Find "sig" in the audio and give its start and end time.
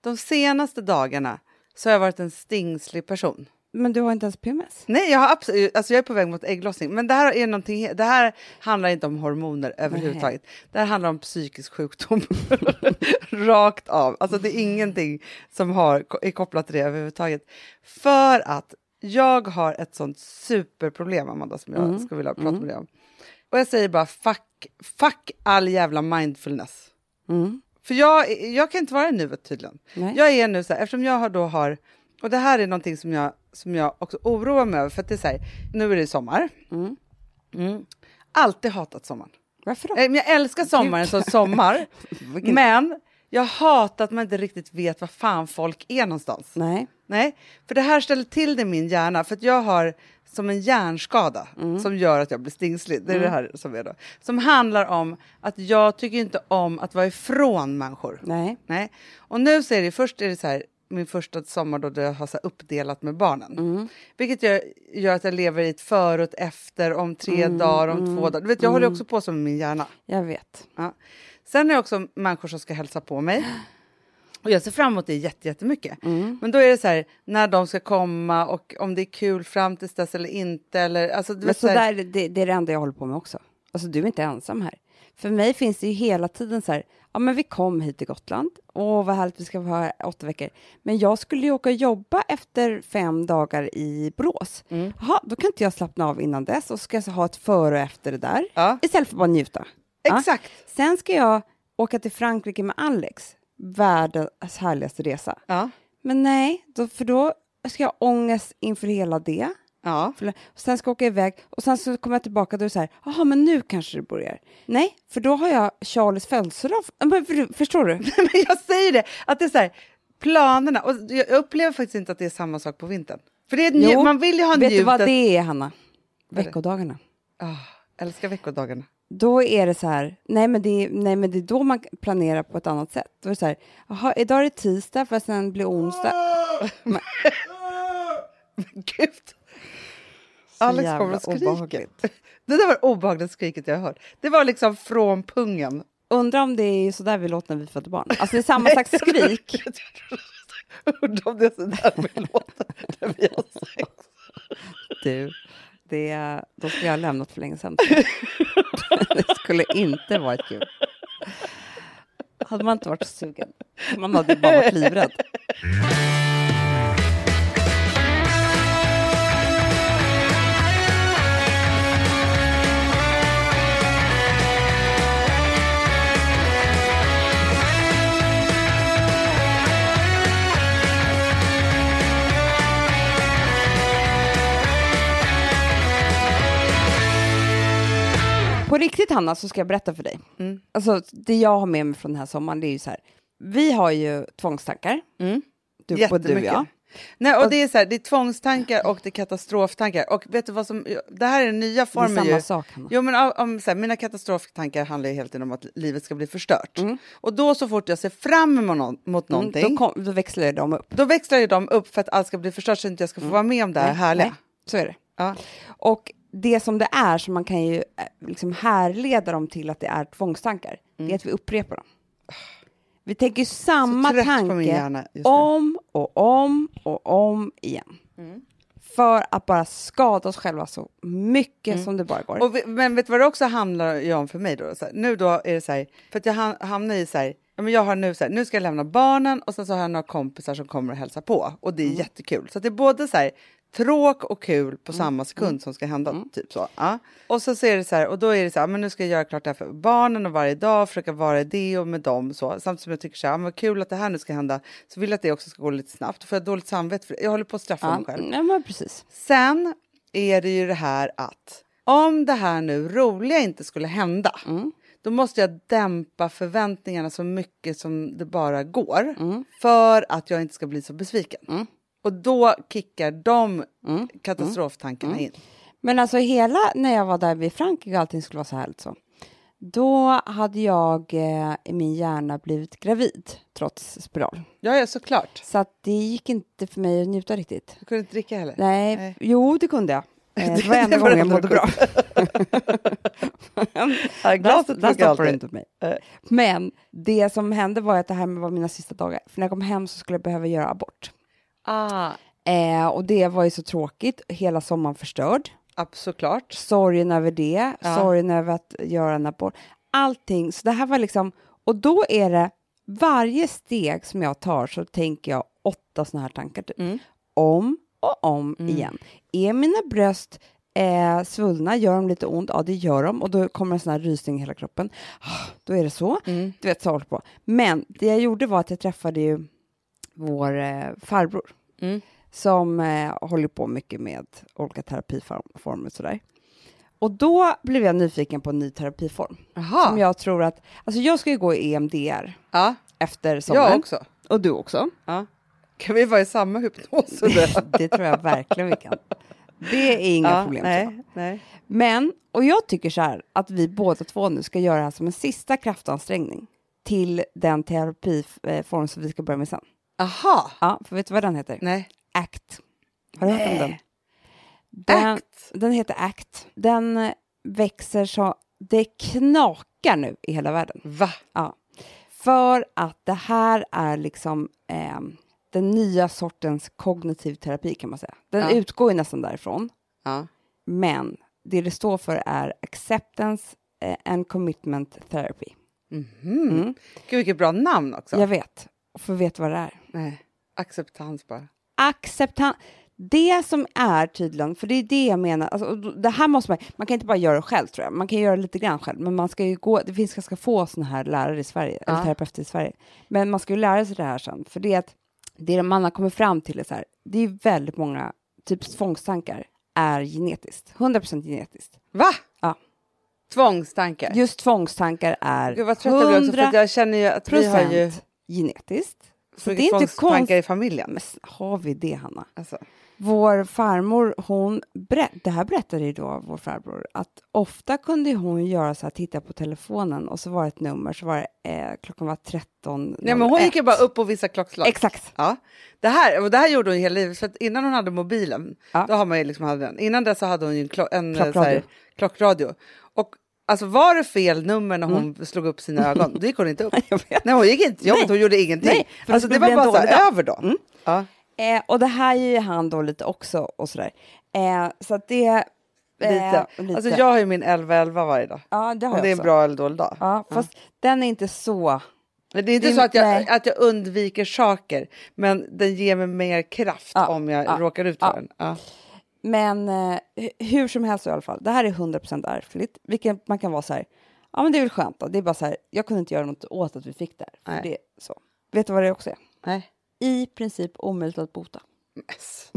403.84-403.96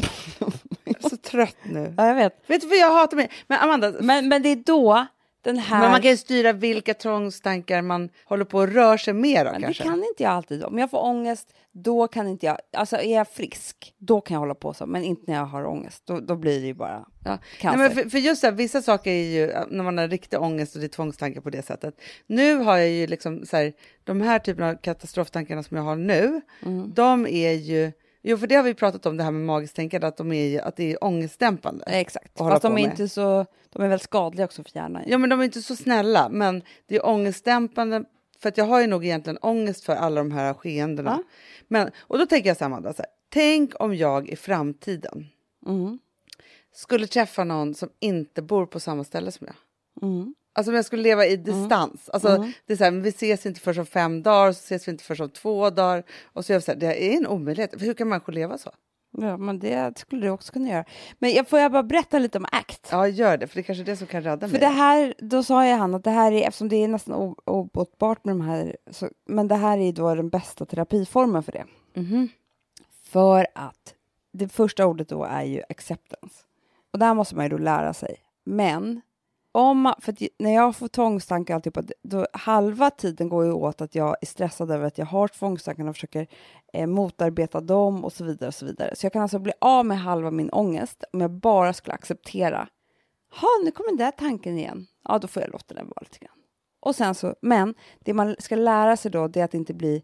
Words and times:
Jag 0.86 0.96
är 1.06 1.10
så 1.10 1.18
trött 1.18 1.58
nu. 1.64 1.94
Ja, 1.98 2.08
jag 2.08 2.16
vet. 2.16 2.50
Vet 2.50 2.62
du 2.62 2.68
vad 2.68 2.78
jag 2.78 2.94
hatar 2.94 3.18
mig? 3.18 3.30
Men 3.48 3.60
Amanda, 3.60 3.94
Men, 4.00 4.28
men 4.30 4.42
det 4.44 4.50
är 4.50 4.56
då 4.56 5.06
den 5.44 5.58
här... 5.58 5.80
men 5.82 5.92
man 5.92 6.02
kan 6.02 6.12
ju 6.12 6.18
styra 6.18 6.54
vilka 6.54 6.94
tvångstankar 6.94 7.82
man 7.82 8.10
håller 8.26 8.46
på 8.46 8.62
att 8.62 8.70
röra 8.70 8.98
sig 8.98 9.14
mer 9.14 9.46
av 9.46 9.52
Men 9.52 9.62
det 9.62 9.68
kanske. 9.68 9.84
kan 9.84 10.04
inte 10.04 10.24
jag 10.24 10.32
alltid. 10.32 10.64
Om 10.64 10.78
jag 10.78 10.92
får 10.92 11.04
ångest, 11.06 11.54
då 11.72 12.08
kan 12.08 12.28
inte 12.28 12.46
jag... 12.46 12.58
Alltså 12.74 12.96
är 12.98 13.16
jag 13.16 13.28
frisk, 13.28 13.94
då 13.98 14.22
kan 14.22 14.36
jag 14.36 14.40
hålla 14.40 14.56
på 14.56 14.74
så. 14.74 14.86
Men 14.86 15.04
inte 15.04 15.24
när 15.32 15.38
jag 15.38 15.46
har 15.46 15.66
ångest. 15.66 16.04
Då, 16.06 16.20
då 16.20 16.36
blir 16.36 16.60
det 16.62 16.68
ju 16.68 16.74
bara 16.74 17.06
Ja. 17.26 17.30
Nej, 17.30 17.40
cancer. 17.60 17.78
men 17.78 17.92
för, 17.92 18.10
för 18.10 18.18
just 18.18 18.42
så 18.42 18.48
här, 18.48 18.52
vissa 18.54 18.82
saker 18.82 19.12
är 19.12 19.24
ju 19.24 19.54
när 19.70 19.84
man 19.84 19.98
har 19.98 20.08
riktig 20.08 20.40
ångest 20.42 20.76
och 20.76 20.80
det 20.82 20.86
är 20.88 20.90
tvångstankar 20.90 21.42
på 21.42 21.50
det 21.50 21.62
sättet. 21.62 21.96
Nu 22.28 22.56
har 22.56 22.78
jag 22.78 22.90
ju 22.90 23.08
liksom 23.08 23.46
så 23.46 23.58
här, 23.58 23.74
de 24.04 24.22
här 24.22 24.40
typerna 24.40 24.70
av 24.70 24.76
katastroftankarna 24.76 25.64
som 25.64 25.78
jag 25.78 25.84
har 25.84 25.96
nu, 25.96 26.42
Mm. 26.66 26.92
de 26.94 27.28
är 27.28 27.52
ju, 27.52 27.92
jo 28.24 28.38
för 28.38 28.48
det 28.48 28.56
har 28.56 28.64
vi 28.64 28.74
pratat 28.74 29.06
om 29.06 29.18
det 29.18 29.24
här 29.24 29.32
med 29.32 29.42
magiskt 29.42 29.76
tänkande, 29.76 30.08
att, 30.08 30.18
de 30.18 30.32
är, 30.32 30.62
att 30.62 30.76
det 30.76 30.94
är 30.94 31.04
ångestdämpande. 31.04 31.86
Exakt. 31.86 32.38
Fast 32.38 32.62
de 32.62 32.72
är 32.72 32.76
med. 32.76 32.84
inte 32.84 33.10
så... 33.10 33.46
De 33.70 33.82
är 33.82 33.88
väl 33.88 34.00
skadliga 34.00 34.46
också 34.46 34.64
för 34.64 34.72
hjärnan. 34.76 35.04
Ja, 35.08 35.18
men 35.18 35.30
de 35.30 35.40
är 35.40 35.44
inte 35.44 35.62
så 35.62 35.76
snälla, 35.76 36.30
men 36.30 36.62
det 36.88 36.96
är 36.96 37.06
ångestdämpande. 37.06 38.04
För 38.40 38.50
att 38.50 38.58
jag 38.58 38.66
har 38.66 38.82
ju 38.82 38.88
nog 38.88 39.06
egentligen 39.06 39.38
ångest 39.42 39.84
för 39.84 39.96
alla 39.96 40.22
de 40.22 40.32
här 40.32 40.54
skeendena. 40.54 41.12
Ja. 41.12 41.24
Men, 41.68 41.92
och 42.00 42.18
då 42.18 42.26
tänker 42.26 42.50
jag 42.50 42.58
så 42.58 42.64
här, 42.64 42.66
Amanda, 42.66 42.94
så 42.94 43.02
här, 43.02 43.12
tänk 43.30 43.74
om 43.80 43.96
jag 43.96 44.30
i 44.30 44.36
framtiden 44.36 45.28
Mm. 45.66 46.00
skulle 46.74 47.08
träffa 47.08 47.44
någon 47.44 47.74
som 47.74 47.90
inte 48.00 48.42
bor 48.42 48.66
på 48.66 48.80
samma 48.80 49.04
ställe 49.04 49.32
som 49.32 49.48
jag. 49.48 49.56
Mm. 50.10 50.36
Alltså 50.54 50.72
om 50.72 50.76
jag 50.76 50.86
skulle 50.86 51.04
leva 51.04 51.26
i 51.26 51.38
distans. 51.38 52.10
Alltså, 52.10 52.48
det 52.66 52.74
är 52.74 52.78
så 52.78 52.84
här, 52.84 52.92
vi 52.92 53.10
ses 53.10 53.46
inte 53.46 53.60
förrän 53.60 53.80
om 53.80 53.86
fem 53.86 54.24
dagar, 54.24 54.52
så 54.52 54.58
ses 54.60 54.88
vi 54.88 54.92
inte 54.92 55.04
förrän 55.04 55.24
om 55.26 55.30
två 55.30 55.70
dagar. 55.70 56.04
Och 56.24 56.46
så 56.46 56.54
är 56.54 56.56
jag 56.56 56.64
så 56.64 56.72
här, 56.72 56.80
det 56.80 57.14
är 57.14 57.18
en 57.18 57.28
omöjlighet. 57.28 57.72
För 57.72 57.80
hur 57.86 57.94
kan 57.94 58.10
människor 58.10 58.34
leva 58.34 58.58
så? 58.58 58.72
Ja, 59.18 59.38
men 59.38 59.60
det 59.60 59.98
skulle 59.98 60.22
du 60.22 60.30
också 60.30 60.54
kunna 60.54 60.70
göra. 60.70 60.86
Men 61.20 61.32
jag 61.34 61.48
får 61.50 61.60
jag 61.60 61.72
bara 61.72 61.84
berätta 61.84 62.20
lite 62.20 62.38
om 62.38 62.46
ACT? 62.52 62.88
Ja, 62.92 63.08
gör 63.08 63.38
det, 63.38 63.48
för 63.48 63.56
det 63.56 63.62
är 63.62 63.64
kanske 63.64 63.84
är 63.84 63.86
det 63.86 63.98
som 63.98 64.08
kan 64.08 64.24
rädda 64.24 64.48
För 64.48 64.52
mig. 64.54 64.60
det 64.60 64.68
här, 64.68 65.14
då 65.18 65.44
sa 65.44 65.66
jag 65.66 65.78
han 65.78 65.96
att 65.96 66.04
det 66.04 66.12
här 66.12 66.32
är, 66.32 66.48
eftersom 66.48 66.70
det 66.70 66.76
är 66.76 66.88
nästan 66.88 67.36
obotbart 67.46 68.26
med 68.26 68.32
de 68.36 68.42
här, 68.42 68.78
så, 68.92 69.10
men 69.26 69.48
det 69.48 69.56
här 69.56 69.78
är 69.78 69.92
då 69.92 70.16
den 70.16 70.30
bästa 70.30 70.66
terapiformen 70.66 71.44
för 71.44 71.52
det. 71.52 71.66
Mhm. 71.94 72.30
För 73.04 73.48
att 73.56 73.94
det 74.34 74.48
första 74.48 74.86
ordet 74.86 75.10
då 75.10 75.24
är 75.24 75.44
ju 75.44 75.62
acceptance. 75.70 76.36
Och 76.94 77.00
där 77.00 77.14
måste 77.14 77.36
man 77.36 77.46
ju 77.46 77.50
då 77.50 77.58
lära 77.58 77.94
sig. 77.94 78.16
Men 78.44 79.02
om 79.56 79.94
för 80.00 80.16
när 80.40 80.54
jag 80.54 80.76
får 80.76 80.88
tvångstankar 80.88 81.56
alltihopa, 81.56 81.84
då 82.04 82.28
halva 82.34 82.90
tiden 82.90 83.30
går 83.30 83.46
ju 83.46 83.52
åt 83.52 83.82
att 83.82 83.96
jag 83.96 84.16
är 84.22 84.26
stressad 84.26 84.72
över 84.72 84.86
att 84.86 84.98
jag 84.98 85.06
har 85.06 85.28
tvångstankarna 85.28 85.90
och 85.90 85.96
försöker 85.96 86.28
eh, 86.74 86.88
motarbeta 86.88 87.62
dem 87.62 88.06
och 88.06 88.14
så 88.14 88.24
vidare 88.24 88.48
och 88.48 88.54
så 88.54 88.66
vidare. 88.66 88.96
Så 88.96 89.06
jag 89.06 89.14
kan 89.14 89.22
alltså 89.22 89.40
bli 89.40 89.54
av 89.62 89.86
med 89.86 90.00
halva 90.00 90.32
min 90.32 90.50
ångest 90.50 91.04
om 91.14 91.22
jag 91.22 91.32
bara 91.32 91.74
skulle 91.74 91.94
acceptera. 91.94 92.68
Ha, 93.42 93.48
nu 93.66 93.72
kommer 93.72 93.90
den 93.90 93.98
där 93.98 94.12
tanken 94.12 94.58
igen. 94.58 94.88
Ja, 95.04 95.20
då 95.20 95.28
får 95.28 95.44
jag 95.44 95.52
låta 95.52 95.74
den 95.74 95.86
vara 95.88 96.02
lite 96.02 96.26
grann. 96.26 96.38
Och 96.80 96.96
sen 96.96 97.16
så, 97.16 97.36
men 97.42 97.76
det 98.00 98.14
man 98.14 98.36
ska 98.40 98.56
lära 98.56 98.98
sig 98.98 99.12
då 99.12 99.28
det 99.28 99.40
är 99.40 99.46
att 99.46 99.54
inte 99.54 99.74
bli, 99.74 100.04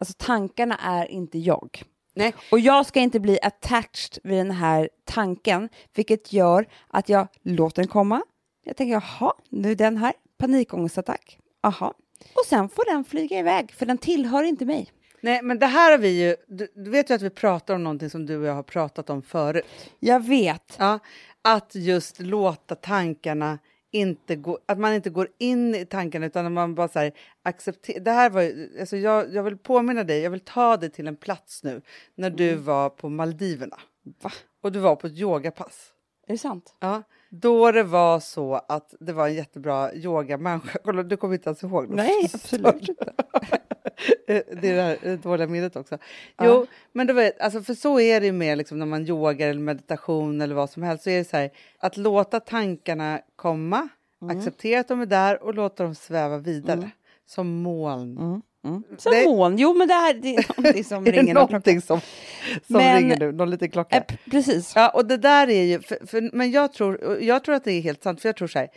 alltså 0.00 0.14
tankarna 0.18 0.76
är 0.76 1.06
inte 1.06 1.38
jag. 1.38 1.82
Nej. 2.14 2.34
Och 2.50 2.60
jag 2.60 2.86
ska 2.86 3.00
inte 3.00 3.20
bli 3.20 3.38
attached 3.42 4.18
vid 4.22 4.38
den 4.38 4.50
här 4.50 4.90
tanken, 5.04 5.68
vilket 5.94 6.32
gör 6.32 6.66
att 6.88 7.08
jag 7.08 7.28
låter 7.42 7.82
den 7.82 7.88
komma. 7.88 8.22
Jag 8.64 8.76
tänker, 8.76 8.92
jaha, 8.94 9.34
nu 9.48 9.70
är 9.70 9.74
den 9.76 9.96
här, 9.96 10.12
panikångestattack. 10.38 11.38
Aha. 11.62 11.94
Och 12.34 12.46
sen 12.46 12.68
får 12.68 12.84
den 12.92 13.04
flyga 13.04 13.38
iväg, 13.38 13.72
för 13.72 13.86
den 13.86 13.98
tillhör 13.98 14.42
inte 14.42 14.64
mig. 14.64 14.92
Nej, 15.20 15.42
men 15.42 15.58
det 15.58 15.66
här 15.66 15.90
har 15.90 15.98
vi 15.98 16.22
ju... 16.28 16.36
Du, 16.48 16.68
du 16.74 16.90
vet 16.90 17.10
ju 17.10 17.14
att 17.14 17.22
vi 17.22 17.30
pratar 17.30 17.74
om 17.74 17.84
någonting 17.84 18.10
som 18.10 18.26
du 18.26 18.36
och 18.36 18.44
jag 18.46 18.54
har 18.54 18.62
pratat 18.62 19.10
om 19.10 19.22
förut. 19.22 19.64
Jag 20.00 20.24
vet. 20.24 20.76
Ja, 20.78 20.98
att 21.42 21.74
just 21.74 22.20
låta 22.20 22.74
tankarna 22.74 23.58
inte 23.90 24.36
gå, 24.36 24.58
att 24.66 24.78
man 24.78 24.94
inte 24.94 25.10
går 25.10 25.28
in 25.38 25.74
i 25.74 25.86
tankarna 25.86 26.26
utan 26.26 26.46
att 26.46 26.52
man 26.52 26.74
bara 26.74 26.88
så 26.88 26.98
här, 26.98 27.12
accepterar. 27.42 28.00
Det 28.00 28.10
här 28.10 28.30
var 28.30 28.42
ju- 28.42 28.76
alltså 28.80 28.96
jag, 28.96 29.34
jag 29.34 29.42
vill 29.42 29.56
påminna 29.56 30.04
dig, 30.04 30.20
jag 30.20 30.30
vill 30.30 30.40
ta 30.40 30.76
dig 30.76 30.90
till 30.90 31.06
en 31.06 31.16
plats 31.16 31.62
nu 31.64 31.82
när 32.14 32.30
du 32.30 32.54
var 32.54 32.90
på 32.90 33.08
Maldiverna 33.08 33.78
Va? 34.22 34.30
och 34.62 34.72
du 34.72 34.78
var 34.78 34.96
på 34.96 35.06
ett 35.06 35.12
yogapass. 35.18 35.90
Är 36.26 36.32
det 36.32 36.38
sant? 36.38 36.74
Ja, 36.80 37.02
då 37.40 37.72
det 37.72 37.82
var 37.82 38.20
så 38.20 38.54
att 38.68 38.94
det 39.00 39.12
var 39.12 39.28
en 39.28 39.34
jättebra 39.34 39.94
yogamänniska. 39.94 40.78
Kolla, 40.84 41.02
du 41.02 41.16
kommer 41.16 41.34
inte 41.34 41.48
ens 41.48 41.62
ihåg 41.62 41.88
det. 41.88 41.94
Nej, 41.94 42.30
absolut 42.34 42.88
inte. 42.88 43.12
Eh, 44.26 44.42
det 44.62 44.68
är 44.70 44.74
det 44.76 44.82
här 44.82 44.98
eh, 45.02 45.18
dåliga 45.18 45.46
minnet 45.48 45.76
också. 45.76 45.98
Ja. 46.36 46.44
Jo, 46.46 46.66
men 46.92 47.06
det 47.06 47.12
var, 47.12 47.32
alltså, 47.40 47.62
för 47.62 47.74
så 47.74 48.00
är 48.00 48.20
det 48.20 48.26
ju 48.26 48.32
mer 48.32 48.56
liksom, 48.56 48.78
när 48.78 48.86
man 48.86 49.06
yogar 49.08 49.48
eller 49.48 49.60
meditation 49.60 50.40
eller 50.40 50.54
vad 50.54 50.70
som 50.70 50.82
helst. 50.82 51.04
Så 51.04 51.10
är 51.10 51.18
det 51.18 51.24
så 51.24 51.36
här, 51.36 51.50
att 51.78 51.96
låta 51.96 52.40
tankarna 52.40 53.20
komma, 53.36 53.88
Mm. 54.22 54.38
acceptera 54.38 54.80
att 54.80 54.88
de 54.88 55.00
är 55.00 55.06
där 55.06 55.42
och 55.42 55.54
låta 55.54 55.82
dem 55.82 55.94
sväva 55.94 56.38
vidare. 56.38 56.90
Som 57.26 57.62
moln. 57.62 58.18
Mm. 58.18 58.42
Mm. 58.64 58.82
Som 58.98 59.12
Det- 59.12 59.24
moln. 59.24 59.58
Jo, 59.58 59.74
men 59.74 59.88
det 59.88 59.94
här 59.94 60.14
det 60.14 60.34
är 60.36 60.46
någonting 60.58 60.84
som 60.84 61.02
Är 61.06 61.12
det 61.12 61.18
ringer 61.18 61.34
någon 61.34 61.40
klocka. 61.42 61.52
någonting 61.52 61.80
som, 61.80 62.00
som 62.66 62.76
Men- 62.76 62.96
ringer 62.96 63.18
nu? 63.18 63.32
Någon 63.32 63.50
liten 63.50 63.70
klocka? 63.70 64.00
P- 64.00 64.16
precis. 64.30 64.72
Ja, 64.74 64.88
och 64.88 65.06
det 65.06 65.16
där 65.16 65.48
är 65.50 65.62
ju... 65.62 65.80
För, 65.80 66.06
för, 66.06 66.30
men 66.32 66.50
jag 66.50 66.72
tror, 66.72 67.18
jag 67.22 67.44
tror 67.44 67.54
att 67.54 67.64
det 67.64 67.72
är 67.72 67.80
helt 67.80 68.02
sant, 68.02 68.20
för 68.20 68.28
jag 68.28 68.36
tror 68.36 68.48
så 68.48 68.58
här, 68.58 68.68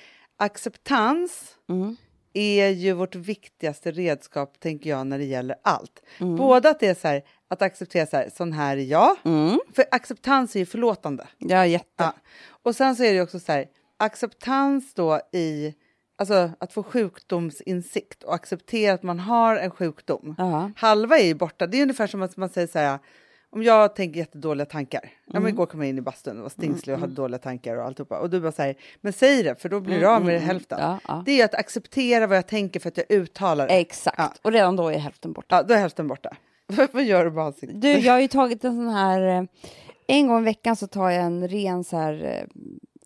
acceptans 0.61 1.43
Mm. 1.69 1.95
är 2.33 2.67
ju 2.69 2.93
vårt 2.93 3.15
viktigaste 3.15 3.91
redskap, 3.91 4.59
tänker 4.59 4.89
jag, 4.89 5.07
när 5.07 5.17
det 5.17 5.25
gäller 5.25 5.55
allt. 5.63 6.03
Mm. 6.19 6.35
Både 6.35 6.69
att 6.69 6.79
det 6.79 6.87
är 6.87 6.93
så 6.95 7.07
här, 7.07 7.21
att 7.49 7.61
acceptera 7.61 8.05
så 8.05 8.17
här, 8.17 8.29
sån 8.37 8.51
här 8.53 8.77
är 8.77 8.81
jag, 8.81 9.15
Mm. 9.25 9.59
för 9.75 9.85
acceptans 9.91 10.55
är 10.55 10.59
ju 10.59 10.65
förlåtande. 10.65 11.27
Ja, 11.37 11.65
jätte. 11.65 11.85
Ja. 11.97 12.13
Och 12.63 12.75
sen 12.75 12.95
så 12.95 13.03
är 13.03 13.13
det 13.13 13.21
också 13.21 13.39
så 13.39 13.51
här, 13.51 13.65
acceptans 13.97 14.93
då 14.93 15.19
i, 15.33 15.73
alltså 16.17 16.51
att 16.59 16.73
få 16.73 16.83
sjukdomsinsikt 16.83 18.23
och 18.23 18.33
acceptera 18.35 18.93
att 18.93 19.03
man 19.03 19.19
har 19.19 19.55
en 19.55 19.71
sjukdom. 19.71 20.35
Ja. 20.37 20.71
Halva 20.75 21.17
är 21.17 21.25
ju 21.25 21.33
borta. 21.35 21.67
Det 21.67 21.77
är 21.77 21.81
ungefär 21.81 22.07
som 22.07 22.21
att 22.21 22.37
man 22.37 22.49
säger 22.49 22.67
så 22.67 22.79
här, 22.79 22.99
om 23.49 23.63
jag 23.63 23.95
tänker 23.95 24.19
jättedåliga 24.19 24.65
tankar. 24.65 24.99
Ja, 25.03 25.31
Mm. 25.31 25.43
men 25.43 25.53
igår 25.53 25.65
kom 25.65 25.81
jag 25.81 25.89
in 25.89 25.97
i 25.97 26.01
bastun 26.01 26.37
och 26.37 26.43
var 26.43 26.49
stingslig 26.49 26.93
och 26.95 26.99
hade 27.01 27.13
dåliga 27.13 27.39
tankar 27.39 27.75
och 27.77 27.83
alltihopa. 27.85 28.19
Och 28.19 28.29
du 28.29 28.39
bara 28.39 28.51
säger, 28.51 28.75
men 29.01 29.13
säg 29.13 29.43
det 29.43 29.61
för 29.61 29.69
då 29.69 29.79
blir 29.79 29.99
du 29.99 30.07
av 30.07 30.25
med 30.25 30.41
hälften. 30.41 30.79
Mm, 30.79 30.91
Ja, 30.91 30.99
ja. 31.07 31.23
Det 31.25 31.41
är 31.41 31.45
att 31.45 31.55
acceptera 31.55 32.27
vad 32.27 32.37
jag 32.37 32.47
tänker 32.47 32.79
för 32.79 32.87
att 32.89 32.97
jag 32.97 33.11
uttalar 33.11 33.67
det. 33.67 33.73
Exakt. 33.73 34.17
Ja. 34.17 34.33
Och 34.41 34.51
redan 34.51 34.75
då 34.75 34.89
är 34.89 34.97
hälften 34.97 35.33
borta. 35.33 35.55
Ja, 35.55 35.63
då 35.63 35.73
är 35.73 35.77
hälften 35.77 36.07
borta. 36.07 36.29
vad 36.91 37.03
gör 37.03 37.25
du 37.25 37.31
med 37.31 37.43
ansiktet? 37.43 37.81
Du, 37.81 37.91
jag 37.91 38.13
har 38.13 38.19
ju 38.19 38.27
tagit 38.27 38.63
en 38.63 38.75
sån 38.75 38.89
här... 38.89 39.21
eh, 39.37 39.43
En 40.07 40.27
gång 40.27 40.41
i 40.41 40.45
veckan 40.45 40.75
så 40.75 40.87
tar 40.87 41.09
jag 41.09 41.23
en 41.23 41.47
ren 41.47 41.83
så 41.83 41.97
här 41.97 42.23
eh, 42.25 42.43